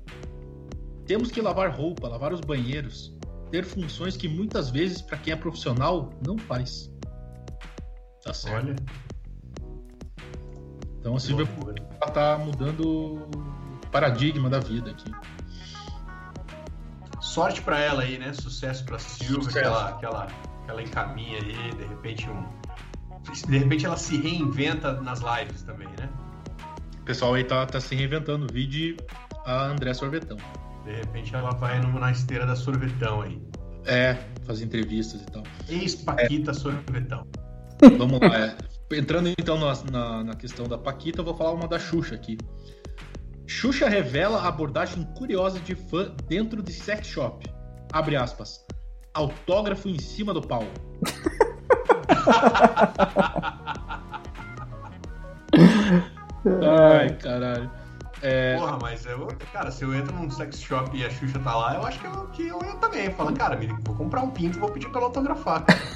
[1.06, 3.13] Temos que lavar roupa, lavar os banheiros,
[3.54, 6.90] ter funções que muitas vezes, para quem é profissional, não faz.
[8.24, 8.66] Tá certo.
[8.66, 8.76] Olha.
[10.98, 11.46] Então a Silvia
[12.00, 15.08] ela tá mudando o paradigma da vida aqui.
[17.20, 18.32] Sorte para ela aí, né?
[18.32, 22.64] Sucesso para Silvia, que ela, que, ela, que ela encaminha aí, de repente um
[23.46, 26.10] de repente ela se reinventa nas lives também, né?
[27.00, 28.52] O pessoal aí tá, tá se reinventando.
[28.52, 28.96] Vide
[29.46, 30.38] a André Sorvetão.
[30.84, 33.40] De repente ela vai no- na esteira da sorvetão aí.
[33.86, 34.14] É,
[34.44, 35.42] fazer entrevistas e tal.
[35.68, 37.26] Ex-Paquita Sorvetão.
[37.98, 38.38] Vamos lá.
[38.38, 38.56] é.
[38.92, 42.38] Entrando então na, na, na questão da Paquita, eu vou falar uma da Xuxa aqui.
[43.46, 47.46] Xuxa revela a abordagem curiosa de fã dentro de sex shop.
[47.92, 48.64] Abre aspas.
[49.12, 50.64] Autógrafo em cima do pau.
[56.62, 57.70] Ai, caralho.
[58.26, 61.54] É, Porra, mas eu, cara, se eu entro num sex shop e a Xuxa tá
[61.54, 63.10] lá, eu acho que eu, que eu, eu também.
[63.10, 65.64] Fala, cara, me- vou comprar um pinto e vou pedir pra ela autografar.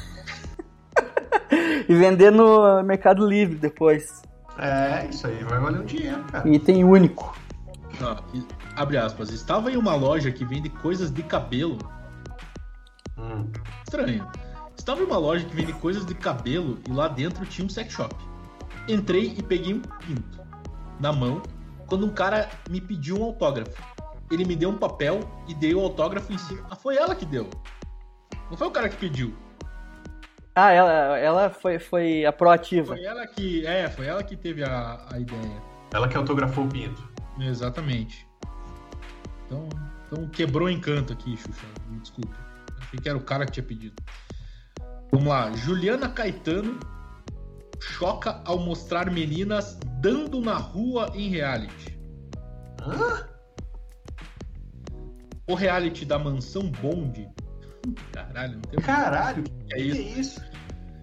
[1.89, 4.21] E vender no Mercado Livre depois.
[4.59, 6.47] É, isso aí vai valer um dinheiro, cara.
[6.47, 7.35] Item único.
[8.35, 8.45] e-
[8.77, 9.31] abre aspas.
[9.31, 11.79] Estava em uma loja que vende coisas de cabelo.
[13.17, 13.51] Hum.
[13.85, 14.29] Estranho.
[14.77, 17.95] Estava em uma loja que vende coisas de cabelo e lá dentro tinha um sex
[17.95, 18.15] shop.
[18.87, 20.39] Entrei e peguei um pinto
[21.01, 21.41] na mão
[21.89, 23.83] quando um cara me pediu um autógrafo.
[24.31, 26.67] Ele me deu um papel e dei o autógrafo em cima.
[26.71, 27.49] Ah, foi ela que deu.
[28.51, 29.35] Não foi o cara que pediu.
[30.55, 32.95] Ah, ela, ela foi, foi a proativa.
[32.95, 33.67] Foi ela que.
[33.67, 35.63] É, foi ela que teve a, a ideia.
[35.95, 37.09] Ela que autografou o pinto.
[37.41, 38.29] Exatamente.
[39.47, 39.69] Então,
[40.07, 41.67] então quebrou o encanto aqui, Xuxa.
[41.89, 42.35] Me desculpe.
[42.81, 43.95] Achei que era o cara que tinha pedido.
[45.11, 45.51] Vamos lá.
[45.53, 46.79] Juliana Caetano
[47.81, 51.99] choca ao mostrar meninas dando na rua em reality.
[52.83, 53.29] Hã?
[55.49, 57.29] O reality da mansão Bond.
[58.13, 59.97] Caralho, não tem Caralho, que, É que isso.
[59.97, 60.41] é isso?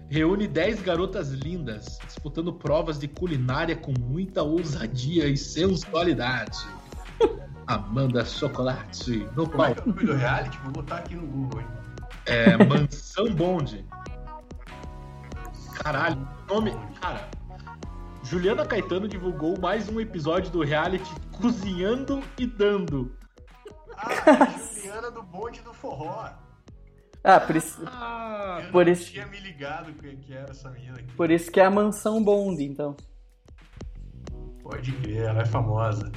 [0.08, 6.58] Reúne 10 garotas lindas, disputando provas de culinária com muita ousadia e sensualidade.
[7.66, 10.58] Amanda Chocolate no Como é é o nome do reality?
[10.58, 11.66] Vou botar aqui no Google, hein?
[12.26, 13.84] É Mansão Bond.
[15.86, 16.72] Caralho, nome.
[17.00, 17.28] Cara,
[18.24, 23.16] Juliana Caetano divulgou mais um episódio do reality Cozinhando e Dando.
[23.96, 24.08] Ah,
[24.42, 26.28] a Juliana do bonde do forró.
[27.22, 30.68] Ah, por isso, Ah, Eu Por não isso- tinha me ligado que, que era essa
[30.72, 31.12] menina aqui.
[31.14, 32.96] por isso que é a mansão Bond, então.
[34.64, 36.10] Pode crer, ela é famosa.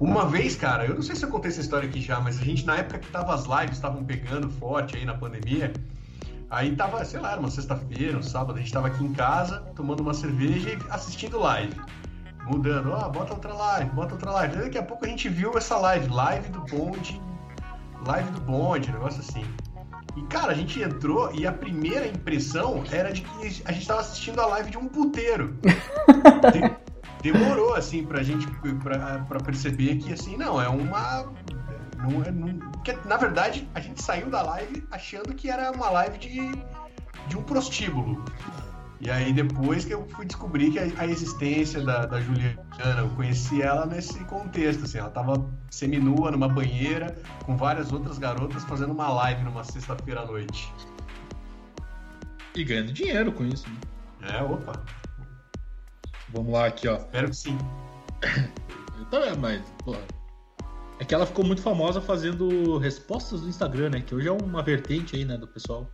[0.00, 2.42] Uma vez, cara, eu não sei se eu contei essa história aqui já, mas a
[2.42, 5.72] gente, na época que tava as lives estavam pegando forte aí na pandemia,
[6.50, 9.60] aí tava, sei lá, era uma sexta-feira, um sábado, a gente tava aqui em casa,
[9.74, 11.74] tomando uma cerveja e assistindo live.
[12.46, 14.56] Mudando, ó, bota outra live, bota outra live.
[14.56, 17.20] Daqui a pouco a gente viu essa live, live do bonde,
[18.06, 19.44] live do bonde, um negócio assim.
[20.16, 24.00] E, cara, a gente entrou e a primeira impressão era de que a gente tava
[24.00, 25.56] assistindo a live de um puteiro.
[26.52, 28.46] De- demorou, assim, pra gente
[28.82, 31.26] pra, pra perceber que, assim, não, é uma.
[32.02, 35.90] Não é, não, porque, na verdade, a gente saiu da live achando que era uma
[35.90, 36.40] live de,
[37.28, 38.24] de um prostíbulo.
[39.00, 42.60] E aí, depois que eu fui descobrir que a, a existência da, da Juliana,
[42.98, 48.62] eu conheci ela nesse contexto, assim, ela tava seminua numa banheira com várias outras garotas
[48.64, 50.70] fazendo uma live numa sexta-feira à noite.
[52.54, 53.66] e ganhando dinheiro com isso.
[54.20, 54.38] né?
[54.38, 54.82] É, opa,
[56.28, 56.96] Vamos lá aqui, ó.
[56.96, 57.58] espero que sim.
[58.98, 59.96] Eu também, mas, pô.
[61.00, 64.02] É que ela ficou muito famosa fazendo respostas do Instagram, né?
[64.02, 65.90] Que hoje é uma vertente aí, né, do pessoal.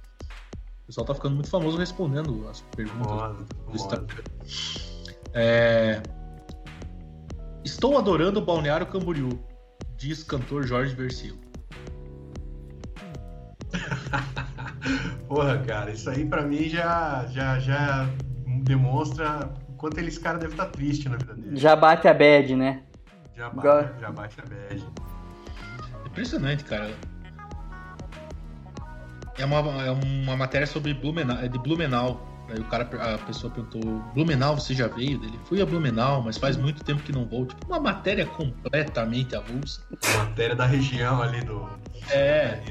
[0.82, 3.76] O pessoal tá ficando muito famoso respondendo as perguntas Famosa, do.
[3.76, 4.24] Instagram.
[5.32, 6.02] É...
[7.64, 9.28] Estou adorando o Balneário Camboriú,
[9.96, 11.38] diz cantor Jorge Versilo.
[15.28, 18.10] Porra, cara, isso aí pra mim já, já, já
[18.64, 21.56] demonstra o quanto esse cara deve estar triste na vida dele.
[21.56, 22.82] Já bate a bad, né?
[23.36, 24.86] Já bate, já bate a bad.
[26.06, 26.94] Impressionante, cara.
[29.38, 32.34] É uma, é uma matéria sobre Blumenau, é de Blumenau.
[32.48, 33.82] Aí o cara, a pessoa perguntou:
[34.14, 35.38] Blumenau, você já veio dele?
[35.44, 37.44] Fui a Blumenau, mas faz muito tempo que não vou.
[37.44, 39.82] Tipo, uma matéria completamente avulsa.
[40.16, 41.68] Matéria da região ali do.
[42.10, 42.62] É.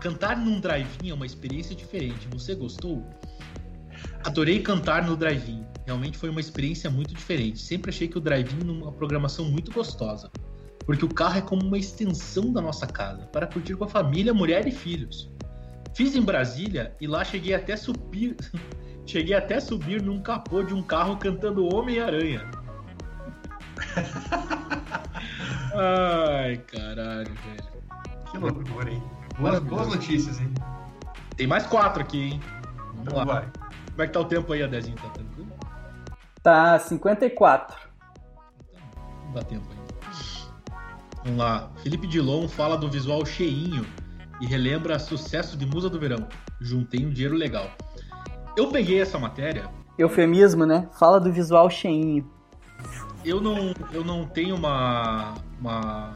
[0.00, 2.28] Cantar num drive-in é uma experiência diferente.
[2.28, 3.04] Você gostou?
[4.28, 5.64] Adorei cantar no drive-in.
[5.86, 7.58] Realmente foi uma experiência muito diferente.
[7.58, 10.30] Sempre achei que o drive-in uma programação muito gostosa.
[10.84, 14.34] Porque o carro é como uma extensão da nossa casa, para curtir com a família,
[14.34, 15.30] mulher e filhos.
[15.94, 18.36] Fiz em Brasília e lá cheguei até subir.
[19.06, 22.50] cheguei até subir num capô de um carro cantando Homem-Aranha.
[25.72, 27.68] Ai, caralho, velho.
[28.30, 29.02] Que loucura, hein?
[29.38, 30.52] Boas, boas notícias, hein?
[31.34, 32.40] Tem mais quatro aqui, hein?
[32.88, 33.24] Vamos Então lá.
[33.24, 33.67] vai.
[33.98, 34.96] Como é que tá o tempo aí, Adezinho?
[34.96, 35.50] Tá tranquilo?
[36.40, 37.76] Tá 54.
[39.24, 39.94] Não dá tempo ainda.
[41.24, 41.68] Vamos lá.
[41.82, 43.84] Felipe Dilon fala do visual cheinho
[44.40, 46.28] e relembra sucesso de Musa do Verão.
[46.60, 47.72] Juntei um dinheiro legal.
[48.56, 49.68] Eu peguei essa matéria
[49.98, 50.88] eufemismo, né?
[50.92, 52.24] Fala do visual cheinho.
[53.24, 56.14] Eu não, eu não tenho uma, uma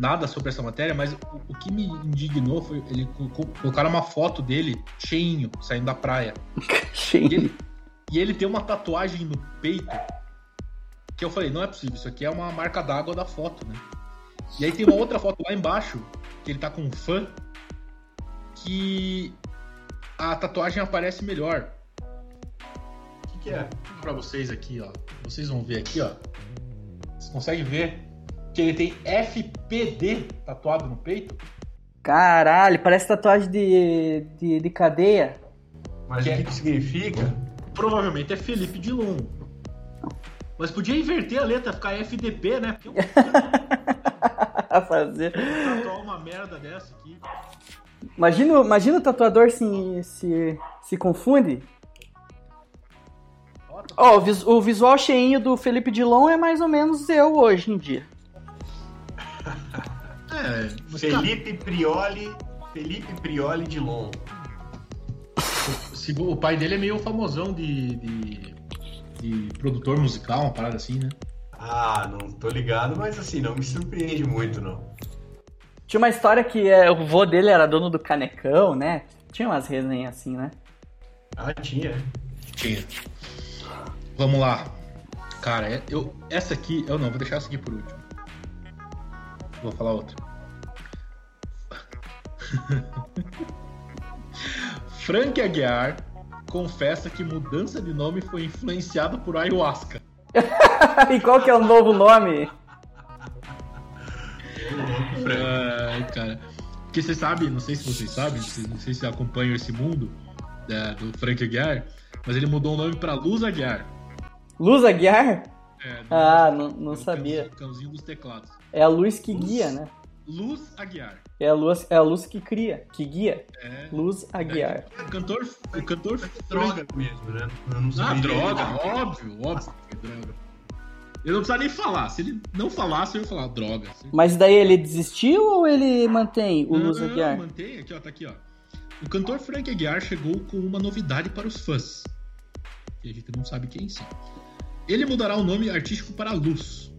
[0.00, 3.06] nada sobre essa matéria, mas o, o que me indignou foi ele
[3.60, 6.32] colocaram uma foto dele cheinho, saindo da praia.
[6.92, 7.32] E cheinho.
[7.32, 7.54] ele,
[8.10, 9.96] e ele tem uma tatuagem no peito
[11.16, 13.74] que eu falei, não é possível, isso aqui é uma marca d'água da foto, né?
[14.58, 16.02] E aí tem uma outra foto lá embaixo,
[16.44, 17.28] que ele tá com um fã,
[18.54, 19.34] que
[20.16, 21.70] a tatuagem aparece melhor.
[23.24, 23.68] O que, que é?
[24.00, 24.92] Pra vocês aqui, ó.
[25.24, 26.12] Vocês vão ver aqui, ó.
[27.18, 28.09] Vocês conseguem ver
[28.54, 31.34] que ele tem FPD tatuado no peito?
[32.02, 35.36] Caralho, parece tatuagem de, de, de cadeia.
[36.08, 36.36] Mas Que o é?
[36.38, 37.34] que, que significa?
[37.74, 39.16] Provavelmente é Felipe Dilon.
[40.58, 42.72] Mas podia inverter a letra, ficar FDP, né?
[42.72, 42.94] Porque eu
[44.68, 45.32] a fazer.
[45.32, 47.16] tatuar uma merda dessa aqui.
[48.16, 51.62] Imagina, imagina o tatuador se, se, se confunde.
[53.70, 57.36] Ó, Ó, o, vis- o visual cheinho do Felipe Dilon é mais ou menos eu
[57.36, 58.04] hoje em dia.
[60.32, 60.68] É,
[60.98, 62.34] Felipe Prioli.
[62.72, 64.10] Felipe Prioli de Lon.
[65.94, 68.54] se- o pai dele é meio famosão de, de,
[69.20, 71.08] de produtor musical, uma parada assim, né?
[71.52, 74.88] Ah, não tô ligado, mas assim, não me surpreende muito, não.
[75.86, 79.02] Tinha uma história que é, o vô dele era dono do canecão, né?
[79.32, 80.50] Tinha umas resenhas assim, né?
[81.36, 81.92] Ah, tinha.
[82.54, 82.84] Tinha.
[84.16, 84.64] Vamos lá.
[85.42, 87.99] Cara, é- eu, essa aqui, eu não, vou deixar essa aqui por último.
[89.62, 90.16] Vou falar outra.
[95.00, 95.96] Frank Aguiar
[96.50, 100.00] confessa que mudança de nome foi influenciado por ayahuasca.
[101.10, 102.50] e qual que é o novo nome?
[105.92, 106.40] Ai, cara.
[106.84, 110.10] Porque você sabe, não sei se vocês sabem, não sei se acompanham esse mundo
[110.68, 111.84] da- do Frank Aguiar,
[112.26, 113.86] mas ele mudou o nome pra Luz Aguiar.
[114.58, 115.44] Luz Aguiar?
[115.84, 117.44] É, Ah, não, não é sabia.
[117.44, 118.50] cãozinho- Cãozinho dos teclados.
[118.72, 119.88] É a luz que guia, né?
[120.26, 121.18] Luz Aguiar.
[121.40, 123.44] É a luz, é a luz que cria, que guia.
[123.62, 123.88] É.
[123.90, 124.84] Luz Aguiar.
[125.00, 125.48] O cantor.
[125.76, 126.20] O cantor.
[126.48, 127.48] Droga mesmo, né?
[127.74, 128.22] Eu não Ah, sabia.
[128.22, 130.34] droga, óbvio, óbvio que é droga.
[131.24, 132.08] Eu não precisava nem falar.
[132.10, 133.88] Se ele não falasse, eu ia falar droga.
[134.12, 137.36] Mas daí ele desistiu ou ele mantém o Não, Luz Aguiar?
[137.36, 138.32] Mantém, aqui, ó, tá aqui, ó.
[139.02, 142.04] O cantor Frank Aguiar chegou com uma novidade para os fãs.
[143.02, 144.06] Que a gente não sabe quem são.
[144.88, 146.89] Ele mudará o nome artístico para Luz.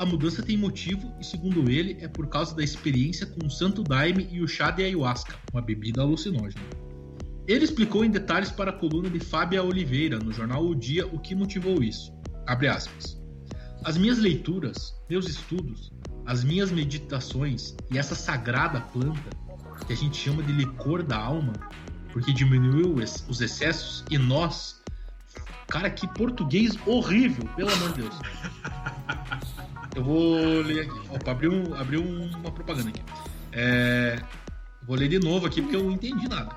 [0.00, 3.82] A mudança tem motivo e, segundo ele, é por causa da experiência com o Santo
[3.82, 6.64] Daime e o chá de ayahuasca, uma bebida alucinógena.
[7.46, 11.18] Ele explicou em detalhes para a coluna de Fábia Oliveira, no jornal O Dia, o
[11.18, 12.14] que motivou isso.
[12.46, 13.20] Abre aspas.
[13.84, 15.92] As minhas leituras, meus estudos,
[16.24, 19.28] as minhas meditações e essa sagrada planta,
[19.86, 21.52] que a gente chama de licor da alma,
[22.10, 22.94] porque diminuiu
[23.28, 24.80] os excessos e nós.
[25.68, 28.14] Cara, que português horrível, pelo amor de Deus.
[29.94, 31.00] Eu vou ler aqui.
[31.10, 33.02] Opa, abriu, abriu uma propaganda aqui.
[33.52, 34.20] É,
[34.86, 36.56] vou ler de novo aqui porque eu não entendi nada.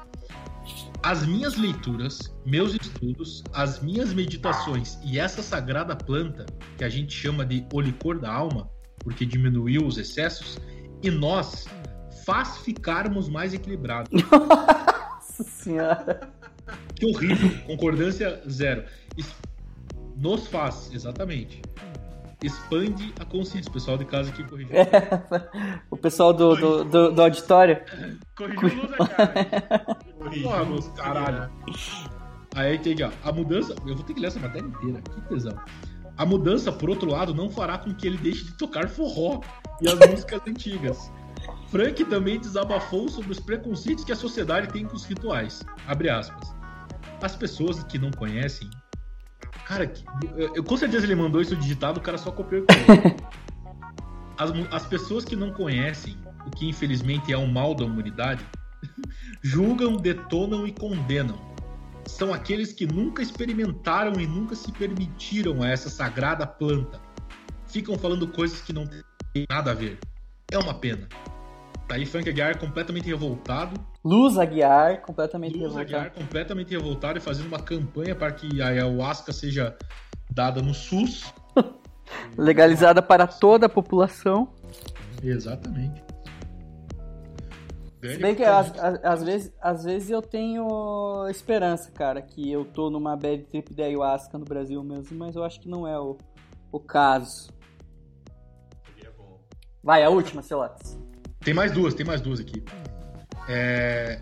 [1.01, 6.45] As minhas leituras, meus estudos, as minhas meditações e essa sagrada planta,
[6.77, 8.69] que a gente chama de o licor da alma,
[8.99, 10.57] porque diminuiu os excessos,
[11.01, 11.65] e nós
[12.25, 14.09] faz ficarmos mais equilibrados.
[14.31, 16.31] Nossa senhora.
[16.95, 17.51] Que horrível.
[17.65, 18.85] Concordância zero.
[20.15, 21.61] Nos faz, exatamente.
[22.43, 23.69] Expande a consciência.
[23.69, 24.75] O pessoal de casa aqui corrigiu.
[25.89, 27.79] O pessoal do, do, do, do auditório.
[28.35, 29.87] Corrigiu o Luz, cara.
[30.17, 31.49] Corrigiu, Porra, meus caralho.
[32.55, 33.11] Aí tem aqui, ó.
[33.23, 33.73] A mudança.
[33.87, 35.01] Eu vou ter que ler essa matéria inteira.
[35.01, 35.57] Que tesão.
[36.17, 39.41] A mudança, por outro lado, não fará com que ele deixe de tocar forró
[39.81, 41.11] e as músicas antigas.
[41.69, 45.63] Frank também desabafou sobre os preconceitos que a sociedade tem com os rituais.
[45.87, 46.53] Abre aspas.
[47.21, 48.69] As pessoas que não conhecem.
[49.67, 49.91] Cara,
[50.35, 52.65] eu, eu- com certeza ele mandou isso digitado, o cara só copiou.
[54.37, 58.43] As, as pessoas que não conhecem, o que infelizmente é um mal da humanidade,
[59.43, 61.39] julgam, detonam e condenam.
[62.05, 66.99] São aqueles que nunca experimentaram e nunca se permitiram a essa sagrada planta.
[67.67, 69.99] Ficam falando coisas que não têm nada a ver.
[70.51, 71.07] É uma pena.
[71.87, 73.79] Tá aí Frank Aguiar completamente revoltado.
[74.03, 75.95] Luz Aguiar, completamente Luz revoltado.
[75.95, 79.77] Aguiar completamente revoltado e fazendo uma campanha para que a ayahuasca seja
[80.31, 81.33] dada no SUS.
[82.37, 84.53] Legalizada para toda a população.
[85.21, 86.03] Exatamente.
[88.01, 93.15] Se bem que às, vezes, às vezes eu tenho esperança, cara, que eu tô numa
[93.15, 96.17] bad trip de ayahuasca no Brasil mesmo, mas eu acho que não é o,
[96.69, 97.49] o caso.
[98.93, 99.39] Seria bom.
[99.81, 101.02] Vai, a última, Celotes.
[101.43, 102.63] Tem mais duas, tem mais duas aqui.
[103.49, 104.19] É,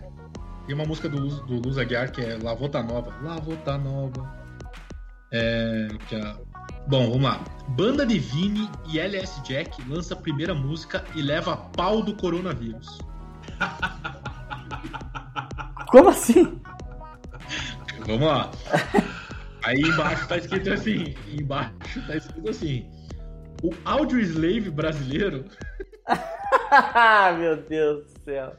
[0.65, 3.13] Tem uma música do, Luz- do Luz Aguiar que é Lavota Nova.
[3.23, 4.41] Lavota Nova.
[5.31, 6.35] É, que a...
[6.87, 7.39] Bom, vamos lá.
[7.69, 12.97] Banda de Vini e LS Jack lança a primeira música e leva pau do coronavírus.
[15.89, 16.59] Como assim?
[18.05, 18.51] Vamos lá.
[19.63, 21.13] Aí embaixo tá escrito assim.
[21.27, 22.89] Embaixo tá escrito assim.
[23.61, 25.45] O Audio Slave brasileiro.
[27.37, 28.55] Meu Deus do céu.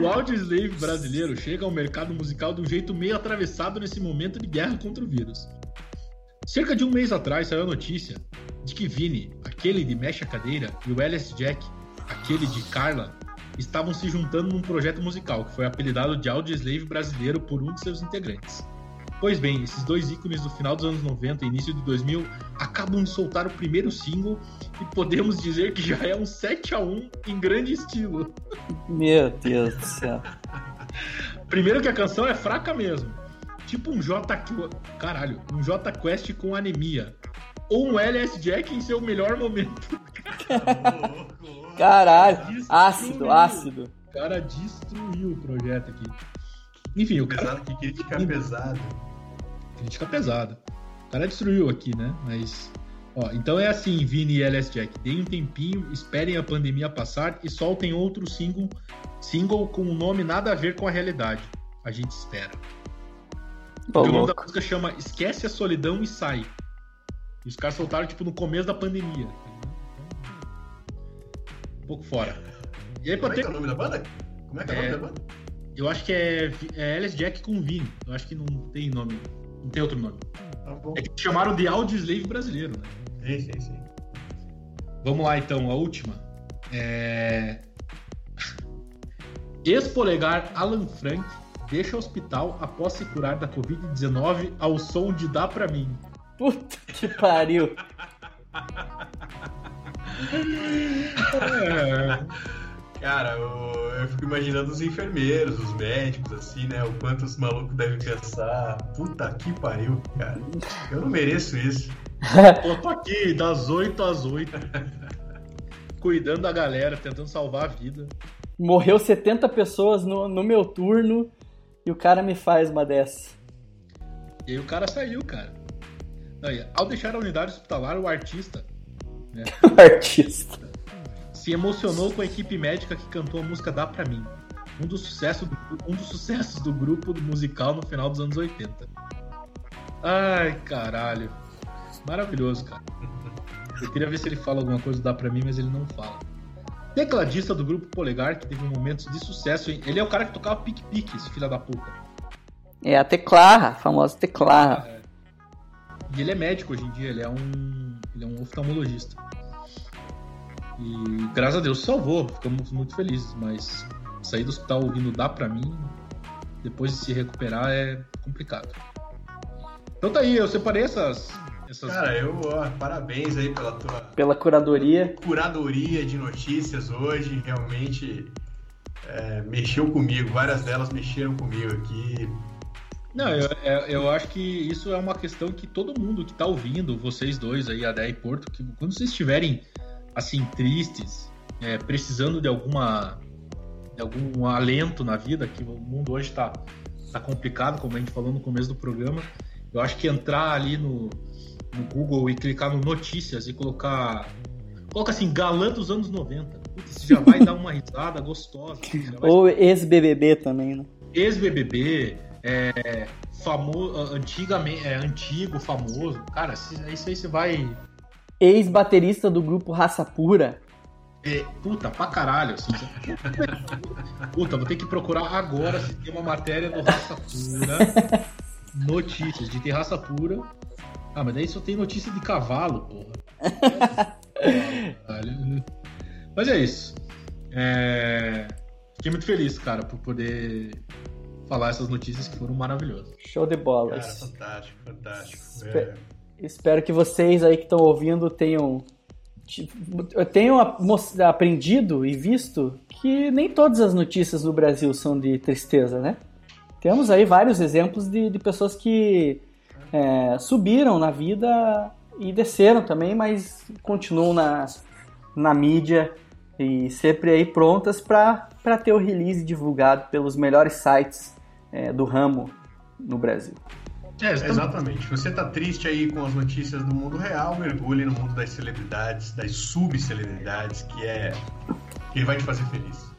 [0.00, 4.38] O Audio Slave brasileiro chega ao mercado musical de um jeito meio atravessado nesse momento
[4.38, 5.48] de guerra contra o vírus.
[6.46, 8.16] Cerca de um mês atrás saiu a notícia
[8.64, 11.64] de que Vini, aquele de Mexe a Cadeira, e o LS Jack,
[12.08, 13.16] aquele de Carla,
[13.58, 17.74] estavam se juntando num projeto musical que foi apelidado de Audio Slave brasileiro por um
[17.74, 18.64] de seus integrantes.
[19.22, 22.26] Pois bem, esses dois ícones do final dos anos 90 e início de 2000
[22.58, 24.36] acabam de soltar o primeiro single
[24.80, 28.34] e podemos dizer que já é um 7 a 1 em grande estilo.
[28.88, 30.20] Meu Deus do céu.
[31.48, 33.14] Primeiro que a canção é fraca mesmo.
[33.64, 34.26] Tipo um J...
[34.98, 37.14] Caralho, um J Quest com anemia.
[37.70, 40.00] Ou um LS Jack em seu melhor momento.
[41.78, 43.84] Caralho, ácido, ácido.
[44.08, 46.10] O cara destruiu o projeto aqui.
[46.96, 47.42] Enfim, o cara...
[47.42, 49.11] Pesado que crítica pesada.
[49.82, 50.58] Crítica pesada.
[51.08, 52.14] O cara destruiu aqui, né?
[52.24, 52.70] Mas.
[53.14, 54.98] Ó, então é assim, Vini e LS Jack.
[55.00, 58.70] Deem um tempinho, esperem a pandemia passar e soltem outro single,
[59.20, 61.42] single com um nome nada a ver com a realidade.
[61.84, 62.52] A gente espera.
[63.94, 64.34] Ô, o nome louco.
[64.34, 66.46] da música chama Esquece a Solidão e Sai.
[67.44, 69.26] E os caras soltaram, tipo, no começo da pandemia.
[71.82, 72.40] Um pouco fora.
[73.04, 73.46] E aí, Como é que ter...
[73.48, 74.02] é o nome da banda?
[74.48, 74.92] Como é que é, o nome É.
[74.92, 75.22] da banda?
[75.74, 77.90] Eu acho que é, é LS Jack com Vini.
[78.06, 79.18] Eu acho que não tem nome.
[79.62, 80.18] Não tem outro nome.
[80.64, 80.94] Tá bom.
[80.96, 82.84] É que chamaram de Audio Slave brasileiro, né?
[83.26, 83.82] Sim, sim, sim.
[85.04, 86.14] Vamos lá então, a última.
[86.72, 87.60] É...
[89.64, 91.24] Ex-polegar Alan Frank
[91.70, 95.88] deixa o hospital após se curar da Covid-19 ao som de Dá Pra Mim.
[96.36, 97.74] Puta que pariu.
[101.32, 102.61] É,
[103.02, 106.84] Cara, eu, eu fico imaginando os enfermeiros, os médicos, assim, né?
[106.84, 108.76] O quanto os malucos devem pensar.
[108.96, 110.40] Puta que pariu, cara.
[110.88, 111.90] Eu não mereço isso.
[112.64, 114.52] eu tô aqui das 8 às 8,
[115.98, 118.06] cuidando da galera, tentando salvar a vida.
[118.56, 121.28] Morreu 70 pessoas no, no meu turno
[121.84, 123.30] e o cara me faz uma dessa.
[124.46, 125.52] E aí o cara saiu, cara.
[126.44, 128.64] Aí, ao deixar a unidade hospitalar, o artista
[129.76, 130.71] O artista.
[131.42, 134.24] Se emocionou com a equipe médica que cantou a música Dá Pra Mim,
[134.80, 138.88] um dos, sucessos do, um dos sucessos do grupo musical no final dos anos 80.
[140.04, 141.28] Ai, caralho.
[142.06, 142.82] Maravilhoso, cara.
[143.80, 145.84] Eu queria ver se ele fala alguma coisa do Dá Pra Mim, mas ele não
[145.88, 146.20] fala.
[146.94, 149.72] Tecladista do grupo Polegar, que teve momentos de sucesso.
[149.72, 151.92] Ele é o cara que tocava pique-pique, esse filho da puta.
[152.84, 155.00] É a teclarra, a famosa teclarra.
[156.16, 159.16] E ele é médico hoje em dia, ele é um, ele é um oftalmologista.
[160.84, 163.86] E graças a Deus salvou, ficamos muito felizes, mas
[164.22, 165.72] sair do hospital ouvindo dá pra mim,
[166.62, 168.68] depois de se recuperar é complicado.
[169.98, 171.30] Então tá aí, eu separei essas.
[171.68, 171.92] essas...
[171.92, 175.14] Cara, eu, ó, parabéns aí pela tua Pela curadoria.
[175.24, 177.40] curadoria de notícias hoje.
[177.44, 178.26] Realmente
[179.06, 180.30] é, mexeu comigo.
[180.32, 182.28] Várias delas mexeram comigo aqui.
[183.14, 183.48] Não, eu,
[183.88, 187.68] eu- acho que isso é uma questão que todo mundo que tá ouvindo, vocês dois
[187.68, 189.62] aí, Adé e Porto, que quando vocês estiverem
[190.14, 193.18] assim, tristes, é, precisando de alguma
[193.94, 196.50] de algum alento na vida, que o mundo hoje tá,
[197.12, 199.22] tá complicado, como a gente falou no começo do programa,
[199.72, 201.10] eu acho que entrar ali no,
[201.76, 204.28] no Google e clicar no notícias e colocar.
[204.92, 206.58] Coloca assim, galã dos anos 90.
[206.74, 208.80] Putz, já vai dar uma risada gostosa.
[209.18, 210.86] vai Ou ex-BBB também, né?
[211.14, 213.06] ex-BBB, é,
[213.42, 216.22] famoso, antigamente, é, antigo, famoso.
[216.34, 217.68] Cara, isso aí você vai.
[218.42, 220.60] Ex-baterista do grupo Raça Pura.
[221.24, 222.54] é, puta, pra caralho.
[222.54, 222.72] Assim,
[224.32, 228.24] puta, vou ter que procurar agora se tem uma matéria do Raça Pura.
[228.74, 230.40] Notícias de ter raça pura.
[231.14, 234.16] Ah, mas daí só tem notícia de cavalo, porra.
[235.06, 235.62] Caralho.
[236.34, 236.94] Mas é isso.
[237.52, 238.48] É,
[238.96, 240.70] Fiquei muito feliz, cara, por poder
[241.48, 243.14] falar essas notícias que foram maravilhosas.
[243.26, 244.20] Show de Cara, bolas.
[244.20, 245.42] fantástico, fantástico.
[245.66, 245.94] É,
[246.42, 248.84] Espero que vocês aí que estão ouvindo tenham
[250.32, 250.58] tenham
[251.26, 256.16] aprendido e visto que nem todas as notícias no Brasil são de tristeza, né?
[256.80, 259.40] Temos aí vários exemplos de, de pessoas que
[259.92, 264.66] é, subiram na vida e desceram também, mas continuam na,
[265.36, 266.12] na mídia
[266.58, 271.36] e sempre aí prontas para ter o release divulgado pelos melhores sites
[271.70, 272.50] é, do ramo
[272.98, 273.54] no Brasil.
[274.20, 275.06] É, exatamente.
[275.08, 279.32] Você tá triste aí com as notícias do mundo real, mergulhe no mundo das celebridades,
[279.32, 281.32] das subcelebridades, que é.
[282.12, 283.10] que vai te fazer feliz.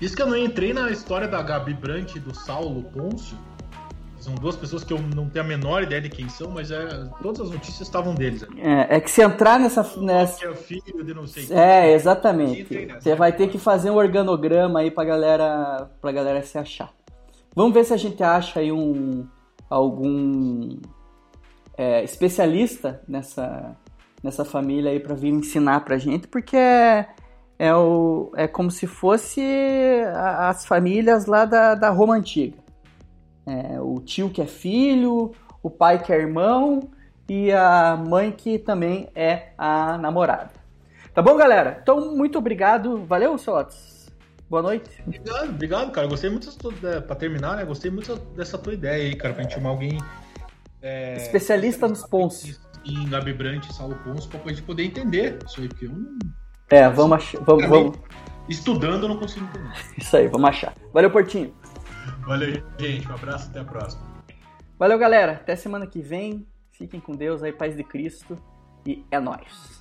[0.00, 3.36] Isso que eu não entrei na história da Gabi Brandt e do Saulo Pôncio.
[4.18, 6.86] São duas pessoas que eu não tenho a menor ideia de quem são, mas é,
[7.20, 8.44] todas as notícias estavam deles.
[8.56, 9.82] É, é que se entrar nessa.
[10.00, 10.38] nessa...
[10.38, 12.88] Que é o filho de não sei É, exatamente.
[13.00, 16.92] Você vai ter que fazer um organograma aí pra galera, pra galera se achar.
[17.54, 19.26] Vamos ver se a gente acha aí um
[19.72, 20.76] algum
[21.76, 23.74] é, especialista nessa,
[24.22, 27.08] nessa família aí para vir ensinar pra gente, porque é,
[27.58, 29.42] é, o, é como se fosse
[30.14, 32.58] as famílias lá da, da Roma Antiga.
[33.46, 36.90] É, o tio que é filho, o pai que é irmão
[37.28, 40.50] e a mãe que também é a namorada.
[41.14, 41.78] Tá bom, galera?
[41.82, 43.04] Então, muito obrigado.
[43.06, 43.91] Valeu, Sotes.
[44.52, 45.02] Boa noite.
[45.06, 46.06] Obrigado, obrigado, cara.
[46.06, 46.54] Gostei muito,
[47.06, 47.64] para terminar, né?
[47.64, 49.98] Gostei muito dessa tua ideia aí, cara, pra gente chamar alguém.
[50.82, 52.60] É, especialista nos pontos.
[52.84, 56.18] Em Gabi Brandt e Saulo Ponce, pra gente poder entender isso aí, porque eu não.
[56.68, 57.40] É, vamos achar.
[57.40, 57.98] Vamos, vamos...
[58.46, 59.72] Estudando eu não consigo entender.
[59.96, 60.74] Isso aí, vamos achar.
[60.92, 61.54] Valeu, Portinho.
[62.26, 63.08] Valeu, gente.
[63.08, 64.02] Um abraço, até a próxima.
[64.78, 65.32] Valeu, galera.
[65.32, 66.46] Até semana que vem.
[66.72, 68.36] Fiquem com Deus aí, paz de Cristo.
[68.86, 69.71] E é nóis.